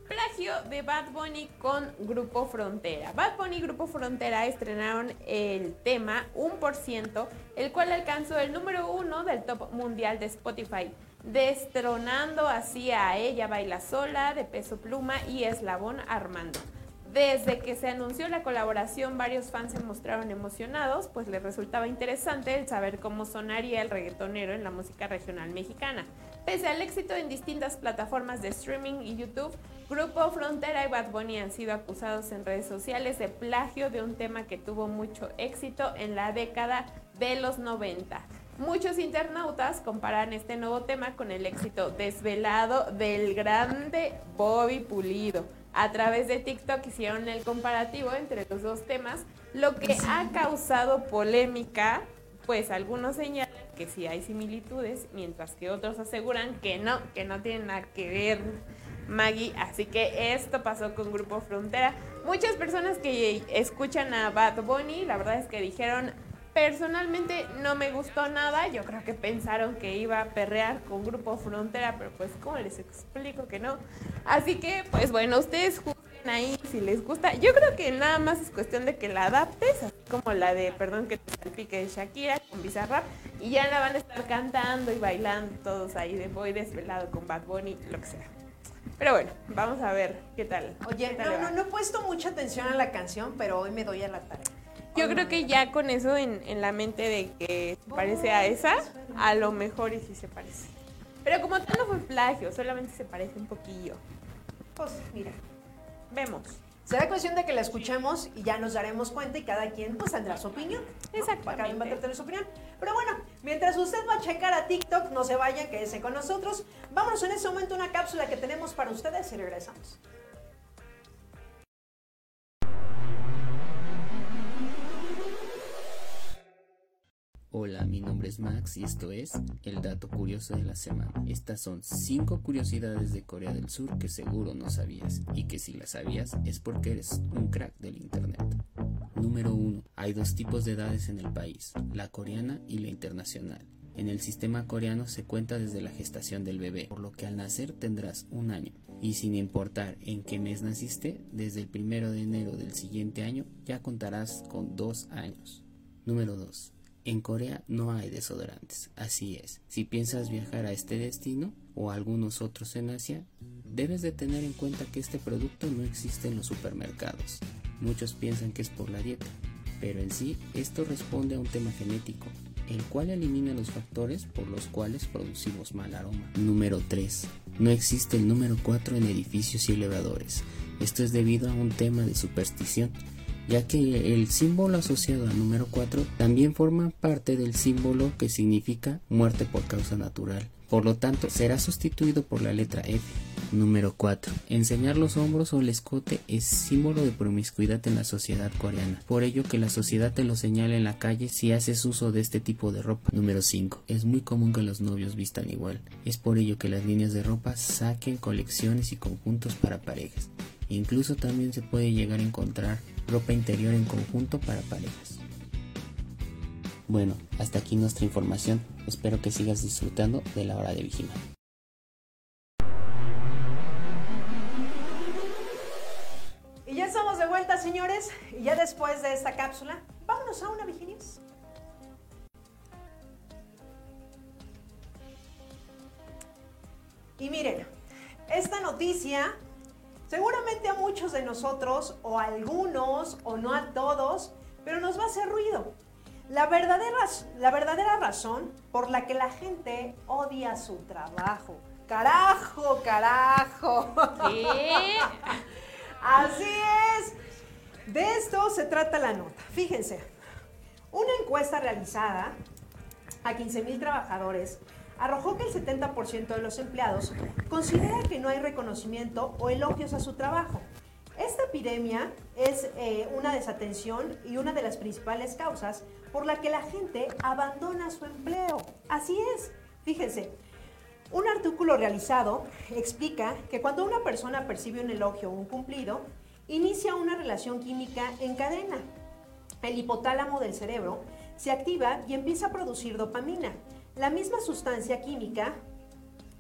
Plagio 0.09 0.53
de 0.69 0.83
Bad 0.83 1.13
Bunny 1.13 1.49
con 1.59 1.91
Grupo 2.01 2.47
Frontera. 2.47 3.13
Bad 3.13 3.39
Bunny 3.39 3.57
y 3.57 3.61
Grupo 3.63 3.87
Frontera 3.87 4.45
estrenaron 4.47 5.15
el 5.27 5.75
tema 5.83 6.27
1%, 6.35 7.27
el 7.57 7.73
cual 7.73 7.91
alcanzó 7.91 8.39
el 8.39 8.53
número 8.53 8.91
uno 8.93 9.25
del 9.25 9.45
top 9.45 9.73
mundial 9.73 10.19
de 10.19 10.27
Spotify, 10.27 10.93
destronando 11.23 12.47
así 12.47 12.91
a 12.91 13.17
Ella 13.17 13.47
Baila 13.47 13.81
Sola, 13.81 14.35
de 14.35 14.45
Peso 14.45 14.77
Pluma 14.77 15.15
y 15.27 15.45
Eslabón 15.45 16.01
Armando. 16.07 16.61
Desde 17.15 17.61
que 17.61 17.77
se 17.77 17.89
anunció 17.89 18.27
la 18.27 18.43
colaboración, 18.43 19.17
varios 19.17 19.53
fans 19.53 19.71
se 19.71 19.79
mostraron 19.79 20.33
emocionados, 20.33 21.07
pues 21.07 21.29
les 21.29 21.45
resultaba 21.45 21.87
interesante 21.87 22.59
el 22.59 22.67
saber 22.67 22.99
cómo 22.99 23.25
sonaría 23.25 23.83
el 23.83 23.91
reggaetonero 23.91 24.53
en 24.53 24.65
la 24.65 24.73
música 24.73 25.07
regional 25.07 25.51
mexicana. 25.51 26.07
Pese 26.45 26.67
al 26.67 26.83
éxito 26.83 27.15
en 27.15 27.29
distintas 27.29 27.77
plataformas 27.77 28.43
de 28.43 28.49
streaming 28.49 29.03
y 29.03 29.15
YouTube, 29.15 29.57
Grupo 29.89 30.29
Frontera 30.33 30.85
y 30.85 30.91
Bad 30.91 31.13
Bunny 31.13 31.39
han 31.39 31.53
sido 31.53 31.73
acusados 31.73 32.33
en 32.33 32.45
redes 32.45 32.67
sociales 32.67 33.17
de 33.21 33.29
plagio 33.29 33.91
de 33.91 34.03
un 34.03 34.17
tema 34.17 34.49
que 34.49 34.59
tuvo 34.59 34.89
mucho 34.89 35.29
éxito 35.39 35.95
en 35.97 36.17
la 36.17 36.33
década 36.33 36.87
de 37.21 37.41
los 37.41 37.61
90. 37.61 38.23
Muchos 38.59 38.99
internautas 38.99 39.81
comparan 39.81 40.33
este 40.33 40.57
nuevo 40.57 40.83
tema 40.83 41.15
con 41.15 41.31
el 41.31 41.47
éxito 41.47 41.91
desvelado 41.91 42.91
del 42.91 43.37
grande 43.37 44.15
Bobby 44.37 44.81
Pulido 44.81 45.45
a 45.75 45.93
través 45.93 46.29
de 46.29 46.39
TikTok 46.39 46.87
hicieron 46.87 47.29
el 47.29 47.45
comparativo 47.45 48.13
entre 48.15 48.47
los 48.49 48.63
dos 48.63 48.87
temas, 48.87 49.25
lo 49.53 49.75
que 49.77 49.97
ha 50.09 50.31
causado 50.33 51.05
polémica, 51.05 52.03
pues 52.47 52.71
algunos 52.71 53.17
señalan 53.17 53.53
que 53.77 53.89
sí 53.89 54.07
hay 54.07 54.23
similitudes, 54.23 55.07
mientras 55.13 55.53
que 55.53 55.71
otros 55.71 55.99
aseguran 55.99 56.55
que 56.61 56.79
no, 56.79 57.01
que 57.15 57.25
no 57.25 57.43
tienen 57.43 57.67
nada 57.67 57.83
que 57.95 58.09
ver 58.09 58.41
Maggie, 59.09 59.53
así 59.59 59.87
que 59.87 60.35
esto 60.35 60.63
pasó 60.63 60.95
con 60.95 61.13
Grupo 61.13 61.41
Frontera. 61.41 61.95
Muchas 62.25 62.57
personas 62.57 62.99
que 62.99 63.43
escuchan 63.51 64.15
a 64.15 64.31
Bad 64.31 64.63
Bunny, 64.63 65.05
la 65.05 65.17
verdad 65.17 65.39
es 65.39 65.47
que 65.47 65.61
dijeron, 65.61 66.13
Personalmente 66.55 67.47
no 67.63 67.75
me 67.75 67.91
gustó 67.91 68.29
nada, 68.29 68.69
yo 68.69 68.85
creo 68.85 69.03
que 69.03 69.13
pensaron 69.13 69.75
que 69.75 69.97
iba 69.97 70.21
a 70.21 70.27
perrear 70.27 70.81
con 70.85 71.05
Grupo 71.05 71.37
Frontera, 71.37 71.97
pero 71.99 72.13
pues 72.17 72.31
como 72.41 72.59
les 72.59 72.79
explico 72.79 73.49
que 73.49 73.59
no. 73.59 73.77
Así 74.25 74.55
que 74.61 74.85
pues 74.93 75.11
bueno, 75.11 75.41
ustedes 75.41 75.81
juzguen 75.81 76.31
ahí 76.31 76.57
si 76.71 76.81
les 76.81 77.05
gusta. 77.05 77.35
Yo 77.35 77.53
creo 77.55 77.75
que 77.75 77.91
nada 77.91 78.21
más 78.21 78.41
es 78.41 78.53
cuestión 78.53 78.87
de 78.87 78.97
que 78.97 79.09
la 79.09 79.25
adaptes, 79.25 79.83
así 79.83 79.95
como 80.09 80.33
la 80.33 80.55
de 80.55 80.71
Perdón 80.71 81.09
que 81.09 81.19
te 81.19 81.43
salpique 81.43 81.79
de 81.79 81.89
Shakira 81.89 82.39
con 82.49 82.63
Bizarrap, 82.63 83.03
y 83.41 83.51
ya 83.51 83.67
la 83.67 83.81
van 83.81 83.97
a 83.97 83.99
estar 83.99 84.25
cantando 84.29 84.93
y 84.93 84.99
bailando 85.01 85.59
todos 85.65 85.97
ahí 85.97 86.15
de 86.15 86.29
Boy 86.29 86.53
desvelado 86.53 87.11
con 87.11 87.27
Bad 87.27 87.43
Bunny, 87.47 87.77
lo 87.91 88.01
que 88.01 88.07
sea. 88.07 88.29
Pero 88.97 89.11
bueno, 89.11 89.33
vamos 89.49 89.83
a 89.83 89.93
ver 89.93 90.21
qué 90.37 90.45
tal. 90.45 90.77
Oye, 90.87 91.17
no, 91.19 91.37
no, 91.37 91.51
no 91.51 91.63
he 91.63 91.65
puesto 91.65 92.03
mucha 92.03 92.29
atención 92.29 92.69
a 92.69 92.77
la 92.77 92.93
canción, 92.93 93.35
pero 93.37 93.59
hoy 93.59 93.73
me 93.73 93.83
doy 93.83 94.05
a 94.05 94.09
la 94.09 94.21
tarea. 94.21 94.45
Yo 94.97 95.09
creo 95.09 95.29
que 95.29 95.47
ya 95.47 95.73
con 95.73 95.91
eso 95.91 96.17
en, 96.17 96.61
la 96.61 96.73
mente 96.73 97.03
de 97.03 97.33
que 97.39 97.79
se 97.83 97.91
parece 97.95 98.31
a 98.31 98.47
esa, 98.47 98.75
a 99.17 99.35
lo 99.35 99.51
mejor 99.53 99.93
y 99.93 100.01
sí 100.01 100.15
se 100.15 100.29
parece. 100.29 100.69
Pero 101.25 101.41
como 101.41 101.61
tal 101.61 101.79
no 101.79 101.87
fue 101.87 101.99
plagio, 101.99 102.53
solamente 102.53 102.93
se 102.97 103.05
parece 103.05 103.39
un 103.39 103.47
poquillo. 103.47 103.97
Pues 104.75 104.93
mira, 105.13 105.33
vemos. 106.13 106.43
Será 106.85 107.09
cuestión 107.09 107.35
de 107.35 107.47
que 107.47 107.55
la 107.55 107.63
escuchemos 107.63 108.29
y 108.37 108.43
ya 108.43 108.59
nos 108.59 108.75
daremos 108.75 109.11
cuenta 109.11 109.39
y 109.39 109.43
cada 109.43 109.71
quien 109.71 109.97
pues 109.97 110.13
tendrá 110.13 110.37
su 110.37 110.49
opinión. 110.49 110.83
Exacto. 111.15 111.45
Cada 111.45 111.65
quien 111.65 111.81
va 111.81 111.87
a 111.87 111.89
tener 111.89 112.15
su 112.15 112.23
opinión. 112.23 112.47
Pero 112.79 112.93
bueno, 112.93 113.13
mientras 113.43 113.77
usted 113.79 114.07
va 114.07 114.17
a 114.17 114.21
checar 114.21 114.53
a 114.53 114.67
TikTok, 114.67 115.11
no 115.11 115.25
se 115.25 115.35
vaya, 115.37 115.71
quédese 115.71 116.03
con 116.03 116.13
nosotros. 116.13 116.65
Vámonos 116.93 117.23
en 117.23 117.33
este 117.33 117.49
momento 117.49 117.75
a 117.75 117.79
una 117.79 117.91
cápsula 117.91 118.27
que 118.27 118.37
tenemos 118.37 118.75
para 118.75 118.91
ustedes 118.91 119.33
y 119.33 119.37
regresamos. 119.37 119.99
Hola, 127.57 127.85
mi 127.87 128.01
nombre 128.01 128.29
es 128.29 128.41
Max 128.41 128.77
y 128.79 128.83
esto 128.83 129.13
es 129.13 129.31
el 129.63 129.81
dato 129.81 130.09
curioso 130.09 130.57
de 130.57 130.65
la 130.65 130.75
semana. 130.75 131.13
Estas 131.29 131.61
son 131.61 131.85
5 131.85 132.43
curiosidades 132.43 133.13
de 133.13 133.23
Corea 133.23 133.55
del 133.55 133.69
Sur 133.69 133.97
que 133.97 134.09
seguro 134.09 134.55
no 134.55 134.71
sabías 134.71 135.21
y 135.37 135.45
que 135.45 135.61
si 135.61 135.75
las 135.75 135.91
sabías 135.91 136.37
es 136.45 136.59
porque 136.59 136.91
eres 136.91 137.23
un 137.31 137.53
crack 137.53 137.79
del 137.79 137.99
Internet. 137.99 138.43
Número 139.15 139.55
1. 139.55 139.85
Hay 139.95 140.15
dos 140.15 140.35
tipos 140.35 140.65
de 140.65 140.73
edades 140.73 141.09
en 141.09 141.21
el 141.21 141.33
país, 141.33 141.73
la 141.93 142.09
coreana 142.09 142.61
y 142.67 142.79
la 142.79 142.89
internacional. 142.89 143.65
En 143.97 144.09
el 144.09 144.19
sistema 144.19 144.67
coreano 144.67 145.07
se 145.07 145.23
cuenta 145.23 145.57
desde 145.57 145.81
la 145.81 145.91
gestación 145.91 146.43
del 146.43 146.59
bebé, 146.59 146.87
por 146.89 146.99
lo 146.99 147.13
que 147.13 147.29
al 147.29 147.37
nacer 147.37 147.71
tendrás 147.71 148.27
un 148.33 148.51
año. 148.51 148.73
Y 149.01 149.15
sin 149.15 149.37
importar 149.37 149.97
en 150.01 150.25
qué 150.25 150.41
mes 150.41 150.63
naciste, 150.63 151.25
desde 151.31 151.61
el 151.61 151.69
primero 151.69 152.11
de 152.11 152.23
enero 152.23 152.57
del 152.57 152.75
siguiente 152.75 153.23
año 153.23 153.47
ya 153.65 153.81
contarás 153.81 154.43
con 154.51 154.75
dos 154.75 155.07
años. 155.13 155.63
Número 156.05 156.35
2. 156.35 156.74
En 157.07 157.21
Corea 157.21 157.63
no 157.69 157.93
hay 157.93 158.09
desodorantes, 158.09 158.89
así 158.97 159.37
es. 159.37 159.61
Si 159.69 159.85
piensas 159.85 160.31
viajar 160.31 160.65
a 160.65 160.73
este 160.73 160.97
destino 160.97 161.53
o 161.75 161.91
a 161.91 161.95
algunos 161.97 162.41
otros 162.41 162.77
en 162.77 162.89
Asia, 162.89 163.27
debes 163.65 164.01
de 164.01 164.11
tener 164.11 164.43
en 164.43 164.55
cuenta 164.55 164.87
que 164.87 165.01
este 165.01 165.19
producto 165.19 165.67
no 165.71 165.83
existe 165.83 166.29
en 166.29 166.37
los 166.37 166.47
supermercados. 166.47 167.41
Muchos 167.83 168.15
piensan 168.15 168.53
que 168.53 168.63
es 168.63 168.71
por 168.71 168.89
la 168.89 169.01
dieta, 169.01 169.27
pero 169.81 170.01
en 170.01 170.11
sí 170.11 170.39
esto 170.55 170.83
responde 170.85 171.35
a 171.35 171.41
un 171.41 171.47
tema 171.47 171.71
genético, 171.73 172.27
el 172.71 172.83
cual 172.85 173.11
elimina 173.11 173.53
los 173.53 173.71
factores 173.71 174.25
por 174.25 174.49
los 174.49 174.65
cuales 174.69 175.05
producimos 175.05 175.75
mal 175.75 175.95
aroma. 175.95 176.33
Número 176.37 176.81
3. 176.89 177.27
No 177.59 177.69
existe 177.69 178.17
el 178.17 178.27
número 178.27 178.57
4 178.63 178.97
en 178.97 179.05
edificios 179.05 179.69
y 179.69 179.73
elevadores. 179.73 180.43
Esto 180.81 181.05
es 181.05 181.13
debido 181.13 181.51
a 181.51 181.55
un 181.55 181.69
tema 181.69 182.03
de 182.03 182.15
superstición 182.15 182.91
ya 183.49 183.67
que 183.67 184.15
el 184.15 184.29
símbolo 184.29 184.79
asociado 184.79 185.29
al 185.29 185.39
número 185.39 185.67
4 185.71 186.05
también 186.19 186.55
forma 186.55 186.91
parte 186.91 187.37
del 187.37 187.55
símbolo 187.55 188.13
que 188.19 188.29
significa 188.29 189.01
muerte 189.09 189.45
por 189.45 189.63
causa 189.65 189.97
natural. 189.97 190.49
Por 190.69 190.85
lo 190.85 190.97
tanto, 190.97 191.31
será 191.31 191.59
sustituido 191.59 192.23
por 192.23 192.43
la 192.43 192.53
letra 192.53 192.83
F. 192.83 193.01
Número 193.53 193.95
4. 193.97 194.33
Enseñar 194.49 194.97
los 194.97 195.17
hombros 195.17 195.53
o 195.53 195.61
el 195.61 195.69
escote 195.69 196.19
es 196.27 196.45
símbolo 196.45 197.05
de 197.05 197.13
promiscuidad 197.13 197.87
en 197.87 197.95
la 197.95 198.03
sociedad 198.03 198.51
coreana. 198.59 199.01
Por 199.07 199.23
ello 199.23 199.45
que 199.45 199.59
la 199.59 199.69
sociedad 199.69 200.13
te 200.13 200.25
lo 200.25 200.35
señala 200.35 200.77
en 200.77 200.83
la 200.83 200.99
calle 200.99 201.29
si 201.29 201.53
haces 201.53 201.85
uso 201.85 202.11
de 202.11 202.21
este 202.21 202.41
tipo 202.41 202.73
de 202.73 202.83
ropa. 202.83 203.11
Número 203.13 203.43
5. 203.43 203.85
Es 203.87 204.05
muy 204.05 204.23
común 204.23 204.53
que 204.53 204.63
los 204.63 204.81
novios 204.81 205.15
vistan 205.15 205.49
igual. 205.51 205.81
Es 206.05 206.17
por 206.17 206.39
ello 206.39 206.59
que 206.59 206.69
las 206.69 206.85
líneas 206.85 207.13
de 207.13 207.23
ropa 207.23 207.55
saquen 207.57 208.17
colecciones 208.17 208.91
y 208.91 208.97
conjuntos 208.97 209.55
para 209.55 209.81
parejas. 209.81 210.29
Incluso 210.69 211.15
también 211.15 211.53
se 211.53 211.63
puede 211.63 211.93
llegar 211.93 212.19
a 212.19 212.25
encontrar 212.25 212.81
ropa 213.09 213.33
interior 213.33 213.75
en 213.75 213.85
conjunto 213.85 214.39
para 214.41 214.61
parejas. 214.63 215.19
Bueno, 216.87 217.15
hasta 217.39 217.59
aquí 217.59 217.77
nuestra 217.77 218.05
información. 218.05 218.61
Espero 218.87 219.21
que 219.21 219.31
sigas 219.31 219.63
disfrutando 219.63 220.23
de 220.35 220.45
la 220.45 220.57
hora 220.57 220.75
de 220.75 220.83
vigilar. 220.83 221.17
Y 226.67 226.75
ya 226.75 226.87
estamos 226.87 227.19
de 227.19 227.27
vuelta, 227.27 227.57
señores. 227.59 228.11
Y 228.39 228.45
ya 228.45 228.57
después 228.57 229.01
de 229.03 229.15
esta 229.15 229.35
cápsula, 229.37 229.83
vámonos 230.07 230.43
a 230.43 230.51
una 230.51 230.67
vigilia. 230.67 230.85
Y 237.19 237.31
miren, 237.31 237.67
esta 238.29 238.61
noticia 238.61 239.35
Seguramente 240.15 240.69
a 240.69 240.75
muchos 240.75 241.11
de 241.11 241.23
nosotros, 241.25 241.97
o 242.05 242.21
a 242.21 242.27
algunos, 242.27 243.19
o 243.25 243.37
no 243.37 243.53
a 243.53 243.73
todos, 243.73 244.33
pero 244.65 244.79
nos 244.79 244.97
va 244.97 245.03
a 245.03 245.07
hacer 245.07 245.29
ruido. 245.29 245.75
La 246.29 246.47
verdadera, 246.47 246.99
la 247.39 247.51
verdadera 247.51 247.97
razón 247.97 248.53
por 248.71 248.91
la 248.91 249.07
que 249.07 249.15
la 249.15 249.29
gente 249.31 249.97
odia 250.07 250.55
su 250.55 250.77
trabajo. 250.87 251.57
Carajo, 251.89 252.81
carajo. 252.85 253.93
¿Qué? 254.29 254.99
Así 256.01 256.61
es. 257.01 257.93
De 257.93 258.17
esto 258.17 258.51
se 258.51 258.67
trata 258.67 259.01
la 259.01 259.15
nota. 259.15 259.43
Fíjense, 259.53 259.99
una 260.93 261.11
encuesta 261.23 261.59
realizada 261.59 262.35
a 263.25 263.35
15 263.35 263.63
mil 263.63 263.81
trabajadores 263.81 264.61
arrojó 264.99 265.37
que 265.37 265.45
el 265.45 265.53
70% 265.53 266.27
de 266.29 266.43
los 266.43 266.59
empleados 266.59 267.13
considera 267.49 268.03
que 268.09 268.19
no 268.19 268.29
hay 268.29 268.39
reconocimiento 268.39 269.35
o 269.39 269.51
elogios 269.51 269.93
a 269.93 270.01
su 270.01 270.15
trabajo. 270.15 270.61
Esta 271.19 271.45
epidemia 271.45 272.13
es 272.37 272.71
eh, 272.77 273.09
una 273.17 273.33
desatención 273.33 274.19
y 274.25 274.37
una 274.37 274.53
de 274.53 274.63
las 274.63 274.77
principales 274.77 275.37
causas 275.37 275.85
por 276.13 276.27
la 276.27 276.41
que 276.41 276.51
la 276.51 276.63
gente 276.63 277.09
abandona 277.23 277.91
su 277.91 278.05
empleo. 278.05 278.59
Así 278.89 279.17
es, 279.37 279.53
fíjense, 279.85 280.33
un 281.13 281.29
artículo 281.29 281.77
realizado 281.77 282.45
explica 282.75 283.37
que 283.51 283.61
cuando 283.61 283.85
una 283.85 284.03
persona 284.03 284.47
percibe 284.49 284.81
un 284.81 284.91
elogio 284.91 285.31
o 285.31 285.33
un 285.33 285.45
cumplido, 285.45 286.01
inicia 286.49 286.97
una 286.97 287.15
relación 287.15 287.61
química 287.61 288.11
en 288.21 288.35
cadena. 288.35 288.79
El 289.63 289.79
hipotálamo 289.79 290.41
del 290.41 290.55
cerebro 290.55 291.05
se 291.37 291.53
activa 291.53 292.01
y 292.09 292.15
empieza 292.15 292.47
a 292.47 292.53
producir 292.53 292.97
dopamina, 292.97 293.53
la 293.97 294.11
misma 294.11 294.41
sustancia 294.41 295.01
química 295.01 295.55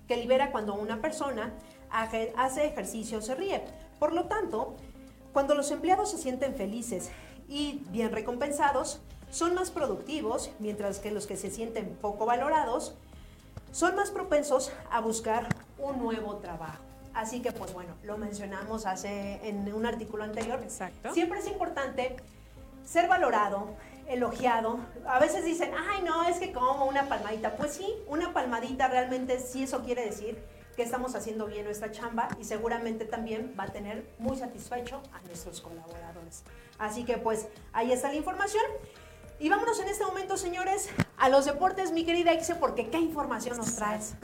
que 0.09 0.17
libera 0.17 0.51
cuando 0.51 0.75
una 0.75 1.01
persona 1.01 1.53
hace 1.90 2.67
ejercicio 2.67 3.19
o 3.19 3.23
se 3.23 3.35
ríe. 3.35 3.62
Por 3.99 4.12
lo 4.12 4.25
tanto, 4.27 4.75
cuando 5.33 5.55
los 5.55 5.71
empleados 5.71 6.11
se 6.11 6.19
sienten 6.19 6.55
felices 6.55 7.11
y 7.49 7.83
bien 7.90 8.12
recompensados, 8.12 9.01
son 9.31 9.55
más 9.55 9.71
productivos, 9.71 10.51
mientras 10.59 10.99
que 10.99 11.11
los 11.11 11.27
que 11.27 11.37
se 11.37 11.51
sienten 11.51 11.97
poco 12.01 12.27
valorados 12.27 12.95
son 13.73 13.97
más 13.97 14.11
propensos 14.11 14.73
a 14.90 15.01
buscar 15.01 15.49
un 15.79 15.99
nuevo 15.99 16.37
trabajo. 16.37 16.83
Así 17.14 17.40
que, 17.40 17.53
pues 17.53 17.73
bueno, 17.73 17.95
lo 18.03 18.19
mencionamos 18.19 18.87
hace 18.87 19.40
en 19.49 19.73
un 19.73 19.87
artículo 19.87 20.25
anterior. 20.25 20.61
Exacto. 20.62 21.12
Siempre 21.14 21.38
es 21.38 21.47
importante 21.47 22.17
ser 22.85 23.09
valorado, 23.09 23.69
elogiado. 24.09 24.79
A 25.07 25.19
veces 25.19 25.45
dicen, 25.45 25.73
ay, 25.77 26.03
no, 26.03 26.25
es 26.25 26.38
que 26.38 26.53
como 26.53 26.87
una 26.87 27.09
palmadita. 27.09 27.57
Pues 27.57 27.73
sí, 27.75 27.87
una 28.07 28.33
palmadita 28.33 28.88
realmente 28.88 29.40
sí 29.40 29.64
eso 29.64 29.83
quiere 29.83 30.05
decir 30.05 30.43
que 30.77 30.83
estamos 30.83 31.14
haciendo 31.14 31.47
bien 31.47 31.64
nuestra 31.64 31.90
chamba 31.90 32.29
y 32.38 32.45
seguramente 32.45 33.05
también 33.05 33.55
va 33.59 33.64
a 33.64 33.69
tener 33.69 34.09
muy 34.19 34.37
satisfecho 34.37 35.03
a 35.12 35.21
nuestros 35.23 35.61
colaboradores. 35.61 36.43
Así 36.79 37.05
que 37.05 37.19
pues 37.19 37.47
ahí 37.73 37.93
está 37.93 38.09
la 38.09 38.17
información. 38.17 38.64
Y 39.38 39.49
vámonos 39.49 39.79
en 39.81 39.88
este 39.88 40.05
momento, 40.05 40.37
señores, 40.37 40.88
a 41.17 41.29
los 41.29 41.45
deportes, 41.45 41.93
mi 41.93 42.05
querida 42.05 42.33
Ixe, 42.33 42.55
porque 42.55 42.88
qué 42.88 42.99
información 42.99 43.57
nos 43.57 43.77
traes. 43.77 44.14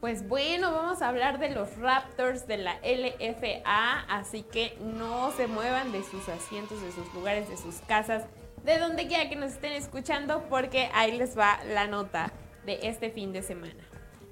Pues 0.00 0.26
bueno, 0.28 0.72
vamos 0.72 1.02
a 1.02 1.08
hablar 1.08 1.38
de 1.38 1.50
los 1.50 1.76
Raptors 1.76 2.46
de 2.46 2.56
la 2.56 2.76
LFA, 2.82 4.00
así 4.08 4.42
que 4.42 4.76
no 4.80 5.30
se 5.32 5.46
muevan 5.46 5.92
de 5.92 6.02
sus 6.02 6.28
asientos, 6.28 6.80
de 6.80 6.92
sus 6.92 7.12
lugares, 7.12 7.48
de 7.48 7.56
sus 7.56 7.76
casas 7.80 8.24
de 8.64 8.78
donde 8.78 9.06
quiera 9.06 9.28
que 9.28 9.36
nos 9.36 9.52
estén 9.52 9.72
escuchando, 9.72 10.44
porque 10.48 10.90
ahí 10.94 11.16
les 11.16 11.38
va 11.38 11.60
la 11.72 11.86
nota 11.86 12.32
de 12.66 12.80
este 12.82 13.10
fin 13.10 13.32
de 13.32 13.42
semana. 13.42 13.84